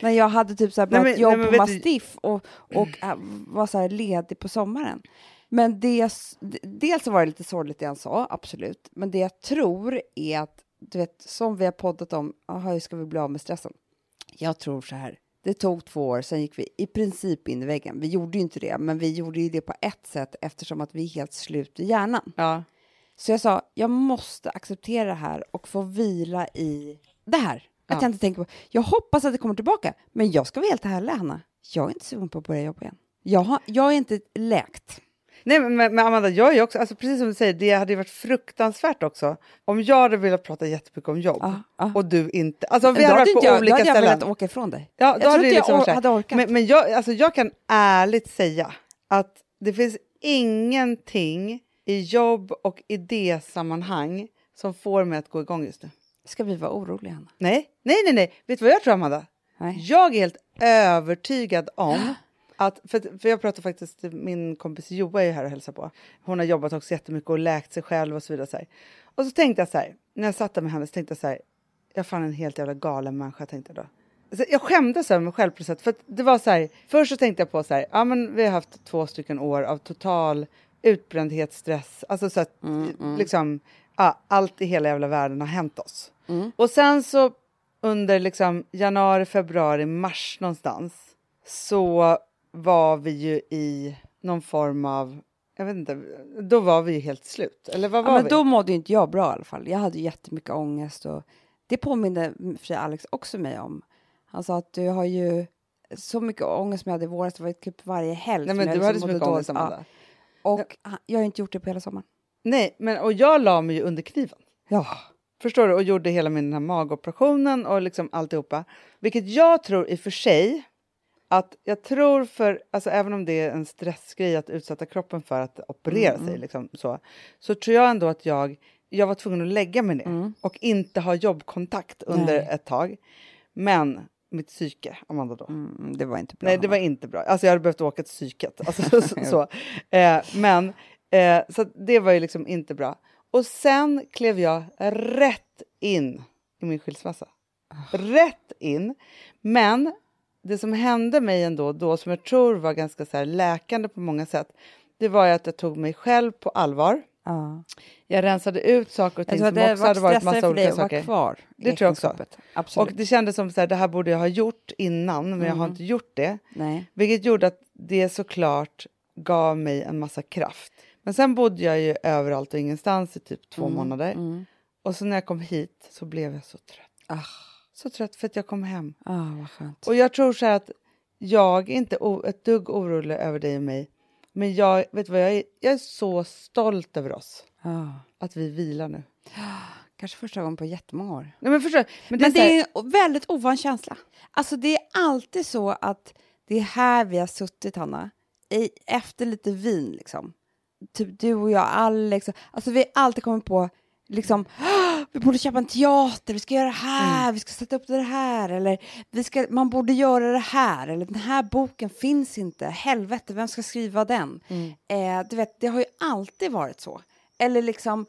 När 0.00 0.10
jag 0.10 0.28
hade 0.28 0.54
typ 0.54 0.72
så 0.72 0.80
här 0.80 0.86
börjat 0.86 1.18
jobb 1.18 1.38
nej, 1.38 1.38
men 1.38 1.50
på 1.50 1.56
Mastiff 1.56 2.16
och, 2.22 2.46
och 2.74 3.02
äh, 3.02 3.14
var 3.46 3.66
så 3.66 3.78
här 3.78 3.88
ledig 3.88 4.38
på 4.38 4.48
sommaren. 4.48 5.02
Men 5.48 5.80
det, 5.80 6.10
dels 6.62 7.06
var 7.06 7.20
det 7.20 7.26
lite 7.26 7.44
sorgligt 7.44 7.78
det 7.78 7.86
han 7.86 7.96
sa, 7.96 8.26
absolut. 8.30 8.88
Men 8.92 9.10
det 9.10 9.18
jag 9.18 9.40
tror 9.40 10.00
är 10.14 10.40
att, 10.40 10.58
du 10.80 10.98
vet, 10.98 11.22
som 11.22 11.56
vi 11.56 11.64
har 11.64 11.72
poddat 11.72 12.12
om, 12.12 12.32
aha, 12.48 12.72
hur 12.72 12.80
ska 12.80 12.96
vi 12.96 13.06
bli 13.06 13.18
av 13.18 13.30
med 13.30 13.40
stressen? 13.40 13.72
Jag 14.32 14.58
tror 14.58 14.80
så 14.80 14.96
här, 14.96 15.18
det 15.42 15.54
tog 15.54 15.84
två 15.84 16.08
år, 16.08 16.22
sen 16.22 16.40
gick 16.40 16.58
vi 16.58 16.68
i 16.76 16.86
princip 16.86 17.48
in 17.48 17.62
i 17.62 17.66
väggen. 17.66 18.00
Vi 18.00 18.08
gjorde 18.08 18.38
ju 18.38 18.42
inte 18.42 18.60
det, 18.60 18.78
men 18.78 18.98
vi 18.98 19.12
gjorde 19.12 19.40
ju 19.40 19.48
det 19.48 19.60
på 19.60 19.74
ett 19.82 20.06
sätt 20.06 20.34
eftersom 20.40 20.80
att 20.80 20.94
vi 20.94 21.04
är 21.04 21.08
helt 21.08 21.32
slut 21.32 21.80
i 21.80 21.84
hjärnan. 21.84 22.32
Ja. 22.36 22.64
Så 23.16 23.30
jag 23.32 23.40
sa, 23.40 23.62
jag 23.74 23.90
måste 23.90 24.50
acceptera 24.50 25.08
det 25.08 25.14
här 25.14 25.44
och 25.50 25.68
få 25.68 25.82
vila 25.82 26.46
i 26.46 26.98
det 27.24 27.36
här. 27.36 27.56
Att 27.56 27.62
Ja. 27.86 27.98
jag 28.00 28.08
inte 28.08 28.18
tänker 28.18 28.44
på, 28.44 28.50
jag 28.70 28.82
hoppas 28.82 29.24
att 29.24 29.32
det 29.32 29.38
kommer 29.38 29.54
tillbaka, 29.54 29.94
men 30.12 30.30
jag 30.30 30.46
ska 30.46 30.60
vara 30.60 30.70
helt 30.70 30.84
ärlig, 30.84 31.12
Hanna. 31.12 31.40
Jag 31.74 31.84
är 31.86 31.88
inte 31.94 32.04
sugen 32.04 32.28
på 32.28 32.38
att 32.38 32.46
börja 32.46 32.62
jobba 32.62 32.80
igen. 32.80 32.96
Jag, 33.22 33.40
har, 33.40 33.58
jag 33.66 33.92
är 33.92 33.96
inte 33.96 34.20
läkt. 34.34 35.00
Nej, 35.42 35.60
men, 35.60 35.76
men 35.76 35.98
Amanda, 35.98 36.28
jag 36.28 36.56
är 36.56 36.62
också, 36.62 36.78
alltså, 36.78 36.94
precis 36.94 37.18
som 37.18 37.28
du 37.28 37.34
säger, 37.34 37.52
det 37.52 37.70
hade 37.70 37.92
ju 37.92 37.96
varit 37.96 38.10
fruktansvärt 38.10 39.02
också 39.02 39.36
om 39.64 39.82
jag 39.82 39.96
hade 39.96 40.16
velat 40.16 40.42
prata 40.42 40.66
jättemycket 40.66 41.08
om 41.08 41.20
jobb 41.20 41.38
Ja, 41.42 41.62
ja. 41.78 41.92
och 41.94 42.04
du 42.04 42.30
inte. 42.30 42.66
Alltså 42.66 42.88
om 42.88 42.94
vi 42.94 43.00
Då 43.02 43.06
hade 43.08 43.18
varit 43.20 43.34
på 43.34 43.40
jag, 43.44 43.54
då 43.54 43.58
olika 43.58 43.74
hade 43.74 43.84
jag 43.86 43.96
ställen. 43.96 44.10
velat 44.18 44.22
åka 44.30 44.44
ifrån 44.44 44.70
dig. 44.70 44.90
Ja, 44.96 45.06
jag 45.06 45.14
då 45.16 45.20
tror 45.20 45.30
hade 45.30 45.44
inte 45.44 45.56
liksom 45.56 45.84
jag 45.86 45.94
hade 45.94 46.08
orkat. 46.08 46.36
Men, 46.36 46.52
men 46.52 46.66
jag, 46.66 46.92
alltså, 46.92 47.12
jag 47.12 47.34
kan 47.34 47.50
ärligt 47.68 48.30
säga 48.30 48.74
att 49.08 49.34
det 49.60 49.72
finns 49.72 49.96
ingenting 50.20 51.60
i 51.84 52.00
jobb 52.00 52.52
och 52.62 52.82
idésammanhang 52.88 54.28
som 54.60 54.74
får 54.74 55.04
mig 55.04 55.18
att 55.18 55.28
gå 55.28 55.40
igång 55.40 55.64
just 55.64 55.82
nu. 55.82 55.90
Ska 56.24 56.44
vi 56.44 56.56
vara 56.56 56.72
oroliga, 56.72 57.12
Hanna? 57.12 57.26
Nej, 57.38 57.66
nej, 57.82 57.96
nej, 58.04 58.12
nej. 58.14 58.32
Vet 58.46 58.58
du 58.58 58.64
vad 58.64 58.72
jag 58.74 58.82
tror, 58.82 58.94
Amanda? 58.94 59.26
Nej. 59.58 59.76
Jag 59.80 60.14
är 60.14 60.18
helt 60.20 60.36
övertygad 60.60 61.68
om 61.74 62.14
att, 62.60 62.80
för, 62.84 63.18
för 63.18 63.28
jag 63.28 63.40
pratar 63.40 63.62
faktiskt, 63.62 64.02
min 64.02 64.56
kompis 64.56 64.90
Joa 64.90 65.22
är 65.22 65.32
här 65.32 65.44
och 65.44 65.50
hälsar 65.50 65.72
på. 65.72 65.90
Hon 66.22 66.38
har 66.38 66.46
jobbat 66.46 66.72
också 66.72 66.92
jättemycket 66.94 67.30
och 67.30 67.38
läkt 67.38 67.72
sig 67.72 67.82
själv 67.82 68.16
och 68.16 68.22
så 68.22 68.32
vidare. 68.32 68.46
Så 68.46 68.56
här. 68.56 68.66
Och 69.14 69.24
så 69.24 69.30
tänkte 69.30 69.62
jag 69.62 69.68
så 69.68 69.78
här, 69.78 69.94
när 70.14 70.28
jag 70.28 70.34
satt 70.34 70.54
där 70.54 70.62
med 70.62 70.72
henne 70.72 70.86
så 70.86 70.92
tänkte 70.92 71.12
jag 71.12 71.18
så 71.18 71.26
här, 71.26 71.40
jag 71.94 72.06
fann 72.06 72.24
en 72.24 72.32
helt 72.32 72.58
jävla 72.58 72.74
galen 72.74 73.18
människa 73.18 73.46
tänkte 73.46 73.72
jag 73.76 73.84
då. 73.84 74.36
Så 74.36 74.44
jag 74.48 74.62
skämdes 74.62 75.10
över 75.10 75.24
mig 75.24 75.32
själv 75.32 75.50
på 75.50 75.64
sätt. 75.64 75.82
För 75.82 75.90
att 75.90 75.98
det 76.06 76.22
var 76.22 76.38
så 76.38 76.50
här, 76.50 76.68
först 76.88 77.10
så 77.10 77.16
tänkte 77.16 77.40
jag 77.40 77.50
på 77.50 77.62
så 77.62 77.74
här, 77.74 77.86
ja 77.90 78.04
men 78.04 78.34
vi 78.36 78.44
har 78.44 78.52
haft 78.52 78.84
två 78.84 79.06
stycken 79.06 79.38
år 79.38 79.62
av 79.62 79.78
total 79.78 80.46
utbrändhet, 80.82 81.52
stress, 81.52 82.04
alltså 82.08 82.30
så 82.30 82.40
att 82.40 82.52
liksom, 83.18 83.60
ja, 83.96 84.20
allt 84.28 84.60
i 84.60 84.64
hela 84.64 84.88
jävla 84.88 85.08
världen 85.08 85.40
har 85.40 85.48
hänt 85.48 85.78
oss. 85.78 86.12
Och 86.56 86.70
sen 86.70 87.02
så 87.02 87.30
under 87.80 88.18
liksom 88.18 88.64
januari, 88.72 89.24
februari, 89.24 89.86
mars 89.86 90.38
någonstans 90.40 90.94
så 91.46 92.18
var 92.50 92.96
vi 92.96 93.10
ju 93.10 93.34
i 93.50 93.96
någon 94.20 94.42
form 94.42 94.84
av, 94.84 95.20
jag 95.56 95.64
vet 95.64 95.76
inte, 95.76 96.02
då 96.40 96.60
var 96.60 96.82
vi 96.82 96.92
ju 96.92 97.00
helt 97.00 97.24
slut. 97.24 97.68
Eller 97.72 97.88
vad 97.88 98.04
var 98.04 98.10
Ja, 98.10 98.14
men 98.14 98.24
vi? 98.24 98.30
då 98.30 98.44
mådde 98.44 98.72
inte 98.72 98.92
jag 98.92 99.10
bra 99.10 99.30
i 99.30 99.34
alla 99.34 99.44
fall. 99.44 99.68
Jag 99.68 99.78
hade 99.78 99.98
jättemycket 99.98 100.50
ångest 100.50 101.06
och 101.06 101.22
det 101.66 101.76
påminde 101.76 102.32
för 102.58 102.66
sig 102.66 102.76
Alex 102.76 103.06
också 103.10 103.38
mig 103.38 103.58
om. 103.58 103.82
Han 104.26 104.44
sa 104.44 104.56
att 104.56 104.72
du 104.72 104.88
har 104.88 105.04
ju 105.04 105.46
så 105.96 106.20
mycket 106.20 106.42
ångest 106.42 106.82
som 106.82 106.90
jag 106.90 106.94
hade 106.94 107.04
i 107.04 107.08
våras, 107.08 107.34
det 107.34 107.42
var 107.42 107.52
typ 107.52 107.86
varje 107.86 108.12
helg. 108.14 108.46
Nej 108.46 108.54
men 108.54 108.66
du 108.66 108.72
liksom 108.72 108.86
hade 108.86 109.00
så 109.00 109.06
mycket 109.06 109.28
ångest. 109.28 109.50
Ja, 109.54 109.84
Och 110.42 110.76
han- 110.82 110.98
jag 111.06 111.18
har 111.18 111.24
inte 111.24 111.40
gjort 111.40 111.52
det 111.52 111.60
på 111.60 111.66
hela 111.70 111.80
sommaren. 111.80 112.06
Nej, 112.42 112.76
men 112.78 112.98
och 112.98 113.12
jag 113.12 113.40
la 113.42 113.60
mig 113.62 113.76
ju 113.76 113.82
under 113.82 114.02
kniven. 114.02 114.38
Ja. 114.68 114.86
Förstår 115.42 115.68
du? 115.68 115.74
Och 115.74 115.82
gjorde 115.82 116.10
hela 116.10 116.30
min 116.30 116.66
magoperationen 116.66 117.66
och 117.66 117.82
liksom 117.82 118.08
alltihopa. 118.12 118.64
Vilket 118.98 119.28
jag 119.28 119.62
tror 119.62 119.88
i 119.88 119.94
och 119.94 119.98
för 120.00 120.10
sig 120.10 120.62
att 121.32 121.56
jag 121.64 121.82
tror 121.82 122.24
för, 122.24 122.62
alltså 122.70 122.90
även 122.90 123.12
om 123.12 123.24
det 123.24 123.40
är 123.40 123.50
en 123.50 123.66
stressgrej 123.66 124.36
att 124.36 124.50
utsätta 124.50 124.86
kroppen 124.86 125.22
för 125.22 125.40
att 125.40 125.60
operera 125.68 126.18
sig 126.18 126.38
liksom 126.38 126.68
så, 126.72 126.98
så 127.38 127.54
tror 127.54 127.74
jag 127.74 127.90
ändå 127.90 128.06
att 128.06 128.26
jag, 128.26 128.56
jag 128.88 129.06
var 129.06 129.14
tvungen 129.14 129.40
att 129.40 129.48
lägga 129.48 129.82
mig 129.82 129.96
ner 129.96 130.32
och 130.40 130.58
inte 130.60 131.00
ha 131.00 131.14
jobbkontakt 131.14 132.02
under 132.02 132.34
Nej. 132.34 132.48
ett 132.50 132.64
tag. 132.64 132.96
Men 133.52 134.00
mitt 134.30 134.46
psyke, 134.46 134.98
Amanda 135.06 135.34
då. 135.34 135.46
Mm, 135.48 135.96
det 135.96 136.04
var 136.04 136.18
inte 136.18 136.36
bra. 136.36 136.48
Nej, 136.48 136.58
det 136.58 136.68
var 136.68 136.76
inte 136.76 137.08
bra. 137.08 137.20
Alltså 137.20 137.46
jag 137.46 137.50
hade 137.50 137.60
behövt 137.60 137.80
åka 137.80 138.02
till 138.02 138.10
psyket. 138.10 138.60
Alltså, 138.66 139.00
så, 139.08 139.24
så. 139.24 139.40
Eh, 139.96 140.22
men, 140.36 140.72
eh, 141.10 141.42
så 141.48 141.64
det 141.64 141.98
var 141.98 142.12
ju 142.12 142.20
liksom 142.20 142.46
inte 142.46 142.74
bra. 142.74 142.98
Och 143.30 143.46
sen 143.46 144.06
klev 144.10 144.40
jag 144.40 144.62
rätt 144.78 145.62
in 145.80 146.22
i 146.62 146.66
min 146.66 146.78
skilsmässa. 146.78 147.28
Rätt 147.92 148.52
in. 148.60 148.94
Men 149.40 149.92
det 150.42 150.58
som 150.58 150.72
hände 150.72 151.20
mig 151.20 151.44
ändå 151.44 151.72
då, 151.72 151.96
som 151.96 152.10
jag 152.10 152.24
tror 152.24 152.54
var 152.54 152.72
ganska 152.72 153.06
så 153.06 153.24
läkande 153.24 153.88
på 153.88 154.00
många 154.00 154.26
sätt, 154.26 154.48
det 154.98 155.08
var 155.08 155.26
ju 155.26 155.32
att 155.32 155.46
jag 155.46 155.56
tog 155.56 155.76
mig 155.76 155.94
själv 155.94 156.32
på 156.32 156.48
allvar. 156.48 157.02
Ja. 157.24 157.64
Jag 158.06 158.24
rensade 158.24 158.60
ut 158.60 158.90
saker 158.90 159.20
och 159.20 159.26
ting 159.26 159.38
som 159.38 159.48
att 159.48 159.54
också 159.54 159.82
var 159.82 159.88
hade 159.88 160.00
varit 160.00 160.22
massa 160.22 160.48
olika 160.48 160.68
att 160.68 160.74
saker. 160.74 161.02
kvar 161.02 161.38
Det 161.56 161.76
tror 161.76 161.86
jag 161.86 161.92
också. 161.92 162.16
Absolut. 162.54 162.90
Och 162.90 162.96
det 162.96 163.06
kändes 163.06 163.36
som 163.36 163.50
så 163.50 163.60
här, 163.60 163.68
det 163.68 163.74
här 163.74 163.88
borde 163.88 164.10
jag 164.10 164.18
ha 164.18 164.26
gjort 164.26 164.72
innan, 164.78 165.38
men 165.38 165.48
jag 165.48 165.54
har 165.54 165.66
inte 165.66 165.84
gjort 165.84 166.10
det. 166.14 166.38
Nej. 166.54 166.90
Vilket 166.94 167.24
gjorde 167.24 167.46
att 167.46 167.60
det 167.72 168.08
såklart 168.08 168.86
gav 169.16 169.58
mig 169.58 169.82
en 169.82 169.98
massa 169.98 170.22
kraft. 170.22 170.72
Men 171.02 171.14
sen 171.14 171.34
bodde 171.34 171.62
jag 171.62 171.80
ju 171.80 171.96
överallt 172.02 172.54
och 172.54 172.60
ingenstans 172.60 173.16
i 173.16 173.20
typ 173.20 173.50
två 173.50 173.68
månader. 173.68 174.12
Mm. 174.12 174.44
Och 174.82 174.96
så 174.96 175.04
när 175.04 175.16
jag 175.16 175.26
kom 175.26 175.40
hit 175.40 175.88
så 175.90 176.04
blev 176.04 176.34
jag 176.34 176.44
så 176.44 176.58
trött. 176.58 176.86
Ah, 177.06 177.24
Så 177.82 177.90
trött 177.90 178.16
för 178.16 178.26
att 178.26 178.36
jag 178.36 178.46
kom 178.46 178.62
hem. 178.62 178.94
ah, 179.04 179.24
vad 179.38 179.50
skönt. 179.50 179.86
Och 179.86 179.94
jag 179.94 180.12
tror 180.12 180.32
så 180.32 180.46
här 180.46 180.56
att 180.56 180.70
jag 181.18 181.70
är 181.70 181.74
inte 181.74 181.98
ett 182.24 182.44
dugg 182.44 182.70
orolig 182.70 183.14
över 183.14 183.38
dig 183.38 183.56
och 183.56 183.62
mig. 183.62 183.90
Men 184.32 184.54
jag, 184.54 184.84
vet 184.92 185.08
vad, 185.08 185.20
jag 185.22 185.32
är, 185.32 185.42
jag 185.60 185.72
är 185.72 185.78
så 185.78 186.24
stolt 186.24 186.96
över 186.96 187.12
oss. 187.12 187.44
Ah. 187.62 187.86
Att 188.18 188.36
vi 188.36 188.50
vilar 188.50 188.88
nu. 188.88 189.02
Kanske 189.96 190.16
första 190.18 190.40
gången 190.42 190.56
på 190.56 190.64
jättemånga 190.64 191.12
år. 191.14 191.30
Nej, 191.40 191.50
men 191.52 191.60
förstår, 191.60 191.78
du? 191.78 191.84
men 192.08 192.18
det 192.18 192.24
Men 192.28 192.36
är, 192.36 192.48
det 192.48 192.60
är 192.60 192.66
en 192.74 192.90
väldigt 192.90 193.24
ovan 193.30 193.56
känsla. 193.56 193.96
Alltså 194.30 194.56
det 194.56 194.74
är 194.76 194.80
alltid 194.94 195.46
så 195.46 195.70
att 195.70 196.14
det 196.48 196.56
är 196.58 196.60
här 196.62 197.04
vi 197.04 197.18
har 197.18 197.26
suttit, 197.26 197.76
Hanna. 197.76 198.10
I, 198.48 198.70
efter 198.86 199.26
lite 199.26 199.52
vin, 199.52 199.90
liksom. 199.92 200.32
Typ 200.92 201.20
du 201.20 201.34
och 201.34 201.50
jag, 201.50 201.66
Alex. 201.70 202.28
Alltså 202.50 202.70
vi 202.70 202.78
har 202.78 202.86
alltid 202.94 203.24
kommit 203.24 203.44
på, 203.44 203.68
liksom, 204.08 204.44
"Ah, 204.58 204.89
vi 205.12 205.20
borde 205.20 205.38
köpa 205.38 205.58
en 205.58 205.66
teater, 205.66 206.32
vi 206.34 206.40
ska 206.40 206.54
göra 206.54 206.64
det 206.66 206.70
här, 206.70 207.32
vi 207.32 207.40
ska 207.40 207.52
sätta 207.52 207.76
upp 207.76 207.86
det 207.86 208.00
här, 208.02 208.48
eller 208.48 208.78
vi 209.10 209.24
ska, 209.24 209.46
man 209.50 209.70
borde 209.70 209.92
göra 209.92 210.32
det 210.32 210.38
här, 210.38 210.88
eller 210.88 211.06
den 211.06 211.14
här 211.14 211.42
boken 211.42 211.90
finns 211.90 212.38
inte, 212.38 212.66
helvete, 212.66 213.34
vem 213.34 213.48
ska 213.48 213.62
skriva 213.62 214.04
den? 214.04 214.40
Eh, 214.88 215.28
du 215.30 215.36
vet, 215.36 215.60
det 215.60 215.66
har 215.66 215.78
ju 215.78 215.84
alltid 216.00 216.52
varit 216.52 216.80
så. 216.80 217.00
Eller 217.38 217.62
liksom, 217.62 218.06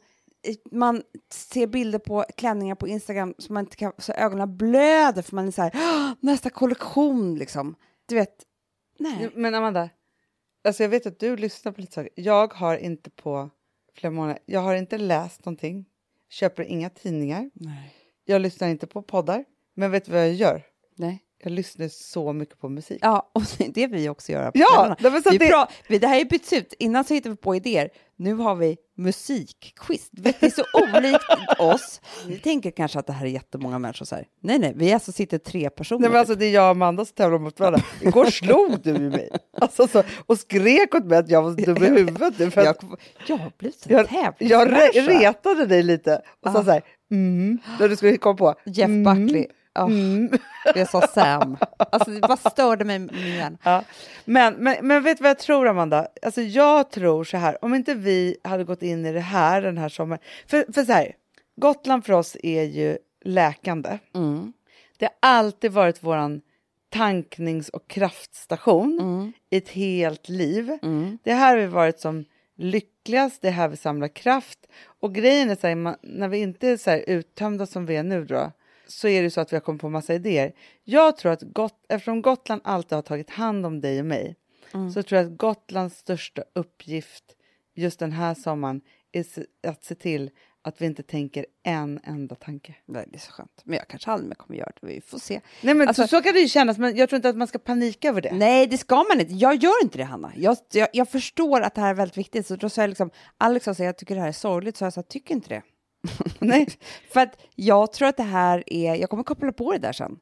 eh, 0.48 0.54
man 0.70 1.02
ser 1.32 1.66
bilder 1.66 1.98
på 1.98 2.24
klänningar 2.36 2.74
på 2.74 2.88
Instagram 2.88 3.34
som 3.38 3.54
man 3.54 3.64
inte 3.64 3.76
kan, 3.76 3.92
så 3.98 4.12
ögonen 4.12 4.56
blöder 4.56 5.22
för 5.22 5.36
man 5.36 5.46
är 5.46 5.50
så 5.50 5.62
här, 5.62 5.72
"Ah, 5.74 6.14
nästa 6.20 6.50
kollektion 6.50 7.34
liksom. 7.34 7.74
Du 8.06 8.14
vet, 8.14 8.42
nej. 8.98 9.30
men 9.34 9.54
Amanda, 9.54 9.88
alltså 10.64 10.82
jag 10.82 10.90
vet 10.90 11.06
att 11.06 11.18
du 11.20 11.36
lyssnar 11.36 11.72
på 11.72 11.80
lite 11.80 11.92
saker. 11.92 12.10
Jag 12.14 12.54
har 12.54 12.76
inte 12.76 13.10
på 13.10 13.50
flera 13.94 14.10
månader, 14.10 14.38
jag 14.46 14.60
har 14.60 14.74
inte 14.74 14.98
läst 14.98 15.44
någonting. 15.44 15.86
Köper 16.32 16.62
inga 16.62 16.90
tidningar. 16.90 17.50
nej. 17.54 17.94
Jag 18.24 18.40
lyssnar 18.42 18.68
inte 18.68 18.86
på 18.86 19.02
poddar. 19.02 19.44
Men 19.74 19.90
vet 19.90 20.04
du 20.04 20.12
vad 20.12 20.20
jag 20.20 20.34
gör? 20.34 20.62
nej. 20.96 21.18
Jag 21.44 21.52
lyssnar 21.52 21.88
så 21.88 22.32
mycket 22.32 22.58
på 22.58 22.68
musik. 22.68 22.98
Ja, 23.02 23.30
och 23.34 23.42
det 23.74 23.82
är 23.84 23.88
vi 23.88 24.08
också 24.08 24.32
gör. 24.32 24.50
Ja, 24.54 24.96
det 25.00 25.10
var 25.10 25.20
så 25.20 25.30
vi 25.30 25.38
det- 25.38 25.46
pra- 25.52 25.98
det 26.00 26.06
här 26.06 26.20
är 26.20 26.24
bytt 26.24 26.52
ut. 26.52 26.74
Innan 26.78 27.04
så 27.04 27.14
hittade 27.14 27.30
vi 27.30 27.36
på 27.36 27.56
idéer. 27.56 27.90
Nu 28.16 28.34
har 28.34 28.54
vi 28.54 28.76
musikquiz. 29.02 30.08
Det 30.10 30.42
är 30.42 30.50
så 30.50 30.62
olikt 30.74 31.60
oss. 31.60 32.00
Ni 32.28 32.38
tänker 32.38 32.70
kanske 32.70 32.98
att 32.98 33.06
det 33.06 33.12
här 33.12 33.26
är 33.26 33.30
jättemånga 33.30 33.78
människor. 33.78 34.04
Så 34.06 34.14
här. 34.14 34.26
Nej, 34.42 34.58
nej, 34.58 34.72
vi 34.76 34.92
alltså 34.92 35.12
sitter 35.12 35.38
tre 35.38 35.70
personer. 35.70 36.00
Nej, 36.00 36.10
men 36.10 36.18
alltså, 36.18 36.34
det 36.34 36.46
är 36.46 36.50
jag 36.50 36.64
och 36.64 36.70
Amanda 36.70 37.04
som 37.04 37.14
tävlar 37.14 37.38
mot 37.38 37.60
varandra. 37.60 37.82
Igår 38.00 38.24
slog 38.24 38.80
du 38.82 38.92
mig 38.92 39.30
alltså, 39.60 39.86
så, 39.88 40.02
och 40.26 40.38
skrek 40.38 40.94
åt 40.94 41.04
mig 41.04 41.18
att 41.18 41.28
jag 41.30 41.42
var 41.42 41.50
dum 41.50 41.76
i 41.76 41.88
huvudet. 42.00 42.54
För 42.54 42.60
att 42.60 42.66
jag, 42.66 42.76
jag 43.26 43.36
har 43.36 43.52
blivit 43.58 43.86
en 43.86 43.96
jag, 43.96 44.34
jag 44.38 44.72
re, 44.72 44.76
tävlingsmänniska. 44.76 45.28
retade 45.30 45.66
dig 45.66 45.82
lite 45.82 46.22
och 46.44 46.52
sa 46.52 46.58
Ja. 46.58 46.64
så 46.64 46.70
här, 46.70 46.82
mm, 47.10 47.58
när 47.80 47.88
du 47.88 47.96
skulle 47.96 48.16
komma 48.16 48.36
på. 48.36 48.54
Jeff 48.64 48.88
mm, 48.88 49.44
Ja, 49.74 49.86
Mm. 49.86 50.30
Jag 50.74 50.88
sa 50.90 51.06
Sam. 51.06 51.56
Alltså, 51.78 52.10
det 52.10 52.20
bara 52.20 52.36
störde 52.36 52.84
mig. 52.84 53.08
Ja. 53.62 53.84
Men, 54.24 54.54
men, 54.54 54.76
men 54.86 55.02
vet 55.02 55.18
du 55.18 55.22
vad 55.22 55.30
jag 55.30 55.38
tror, 55.38 55.68
Amanda? 55.68 56.06
Alltså, 56.22 56.40
jag 56.42 56.90
tror 56.90 57.24
så 57.24 57.36
här, 57.36 57.64
om 57.64 57.74
inte 57.74 57.94
vi 57.94 58.36
hade 58.44 58.64
gått 58.64 58.82
in 58.82 59.06
i 59.06 59.12
det 59.12 59.20
här 59.20 59.62
den 59.62 59.78
här 59.78 59.88
sommaren. 59.88 60.22
För, 60.46 60.72
för 60.72 60.84
så 60.84 60.92
här, 60.92 61.12
Gotland 61.56 62.04
för 62.06 62.12
oss 62.12 62.36
är 62.42 62.62
ju 62.62 62.98
läkande. 63.24 63.98
Mm. 64.14 64.52
Det 64.98 65.04
har 65.04 65.14
alltid 65.30 65.72
varit 65.72 66.02
våran 66.02 66.40
tanknings 66.90 67.68
och 67.68 67.88
kraftstation 67.88 68.98
Mm. 69.00 69.32
i 69.50 69.56
ett 69.56 69.68
helt 69.68 70.28
liv. 70.28 70.78
Mm. 70.82 71.18
Det 71.22 71.30
är 71.30 71.34
här 71.36 71.56
vi 71.56 71.66
varit 71.66 72.00
som 72.00 72.24
lyckligast, 72.56 73.42
det 73.42 73.48
är 73.48 73.52
här 73.52 73.68
vi 73.68 73.76
samlar 73.76 74.08
kraft. 74.08 74.58
Och 75.00 75.14
grejen 75.14 75.50
är 75.50 75.56
så 75.56 75.66
här, 75.66 75.74
man, 75.74 75.96
när 76.02 76.28
vi 76.28 76.38
inte 76.38 76.68
är 76.68 76.76
så 76.76 76.90
här 76.90 77.04
uttömda 77.06 77.66
som 77.66 77.86
vi 77.86 77.96
är 77.96 78.02
nu 78.02 78.24
då, 78.24 78.52
så 78.98 79.08
är 79.08 79.22
det 79.22 79.30
så 79.30 79.40
att 79.40 79.52
vi 79.52 79.56
har 79.56 79.60
kommit 79.60 79.80
på 79.80 79.88
massa 79.88 80.14
idéer. 80.14 80.52
Jag 80.84 81.16
tror 81.16 81.32
att 81.32 81.42
Got, 81.42 81.74
eftersom 81.88 82.22
Gotland 82.22 82.60
alltid 82.64 82.92
har 82.96 83.02
tagit 83.02 83.30
hand 83.30 83.66
om 83.66 83.80
dig 83.80 84.00
och 84.00 84.06
mig, 84.06 84.36
så 84.94 85.02
tror 85.02 85.20
jag 85.20 85.26
att 85.32 85.38
Gotlands 85.38 85.98
största 85.98 86.42
uppgift 86.54 87.24
just 87.74 87.98
den 87.98 88.12
här 88.12 88.34
sommaren 88.34 88.80
är 89.12 89.24
att 89.68 89.84
se 89.84 89.94
till 89.94 90.30
att 90.64 90.82
vi 90.82 90.86
inte 90.86 91.02
tänker 91.02 91.46
en 91.62 92.00
enda 92.04 92.34
tanke. 92.34 92.74
Nej, 92.86 93.04
Det 93.08 93.16
är 93.16 93.20
så 93.20 93.32
skönt. 93.32 93.60
Men 93.64 93.76
jag 93.76 93.88
kanske 93.88 94.10
aldrig 94.10 94.28
mer 94.28 94.34
kommer 94.34 94.58
göra 94.58 94.72
det. 94.80 94.86
Vi 94.86 95.00
får 95.00 95.18
se. 95.18 95.40
Nej, 95.60 95.74
men 95.74 95.88
Alltså- 95.88 96.02
så, 96.02 96.08
så 96.08 96.22
kan 96.22 96.34
det 96.34 96.40
ju 96.40 96.48
kännas, 96.48 96.78
men 96.78 96.96
jag 96.96 97.08
tror 97.08 97.16
inte 97.16 97.28
att 97.28 97.36
man 97.36 97.46
ska 97.48 97.58
panika 97.58 98.08
över 98.08 98.20
det. 98.20 98.32
Nej, 98.34 98.66
det 98.66 98.78
ska 98.78 98.96
man 98.96 99.20
inte. 99.20 99.34
Jag 99.34 99.54
gör 99.54 99.82
inte 99.82 99.98
det, 99.98 100.04
Hanna. 100.04 100.32
Jag, 100.36 100.56
jag, 100.72 100.88
jag 100.92 101.08
förstår 101.08 101.60
att 101.60 101.74
det 101.74 101.80
här 101.80 101.90
är 101.90 101.94
väldigt 101.94 102.18
viktigt. 102.18 102.46
Så 102.46 102.56
då 102.56 102.68
sa 102.68 102.80
jag 102.82 102.88
liksom, 102.88 103.10
Alex 103.38 103.64
sa 103.64 103.70
att 103.70 103.78
jag 103.78 103.96
tycker 103.98 104.14
det 104.14 104.20
här 104.20 104.28
är 104.28 104.32
sorgligt, 104.32 104.76
så 104.76 104.84
jag 104.84 104.92
sa, 104.92 105.02
tycker 105.02 105.34
inte 105.34 105.48
det. 105.48 105.62
Nej. 106.38 106.66
För 107.12 107.20
att 107.20 107.36
jag 107.54 107.92
tror 107.92 108.08
att 108.08 108.16
det 108.16 108.22
här 108.22 108.64
är, 108.66 108.94
jag 108.94 109.10
kommer 109.10 109.22
koppla 109.22 109.52
på 109.52 109.72
det 109.72 109.78
där 109.78 109.92
sen. 109.92 110.18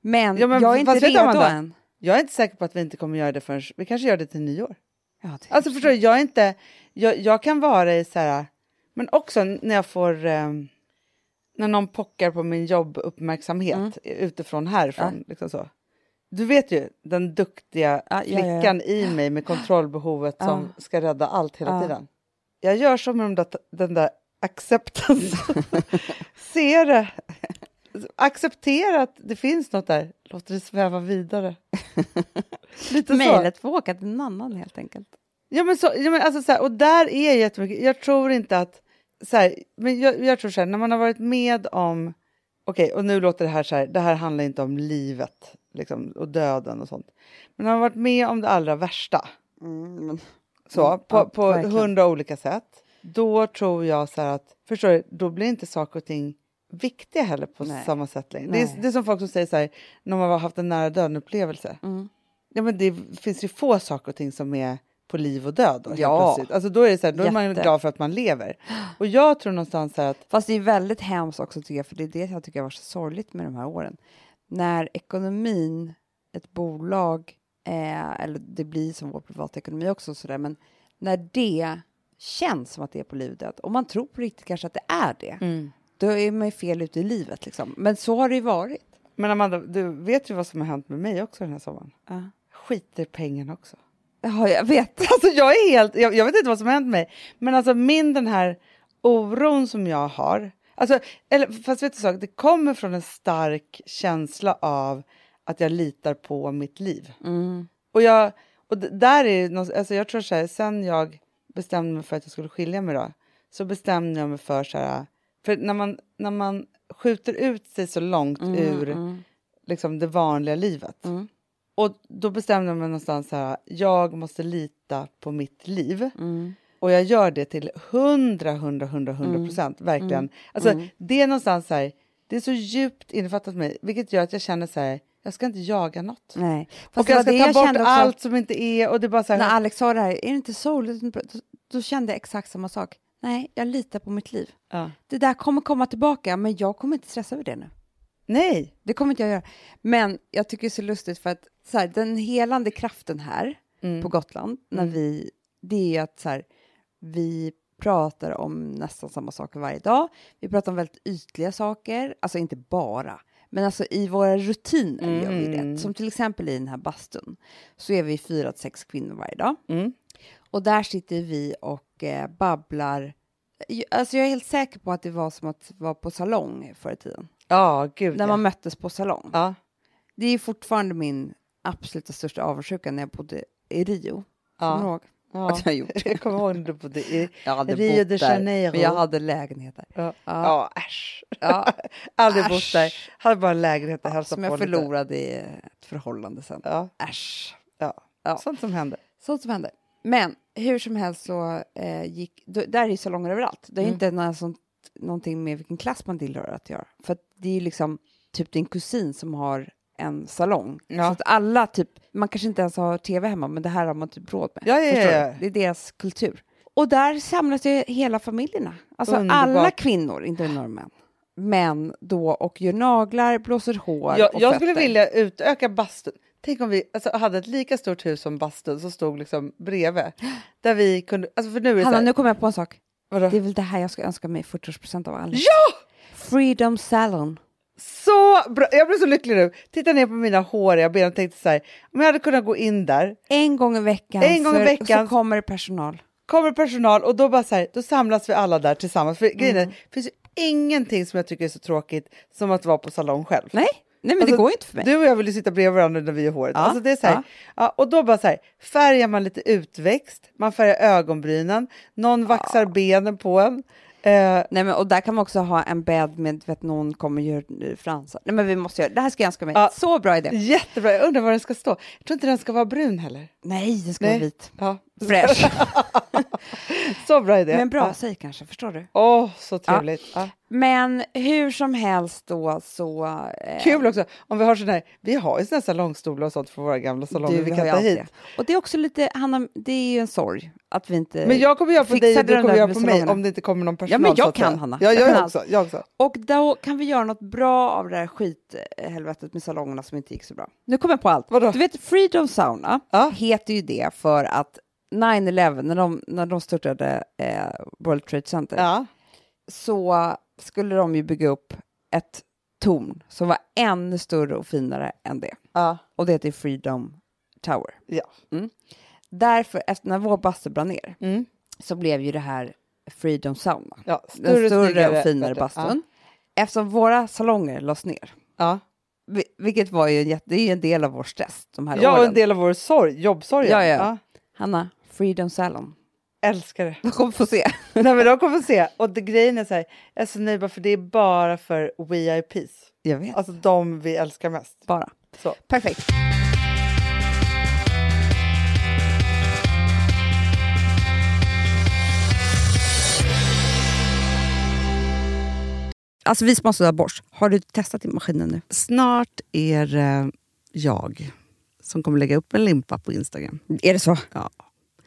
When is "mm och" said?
107.24-108.02, 121.04-121.96, 126.18-126.90, 169.68-170.62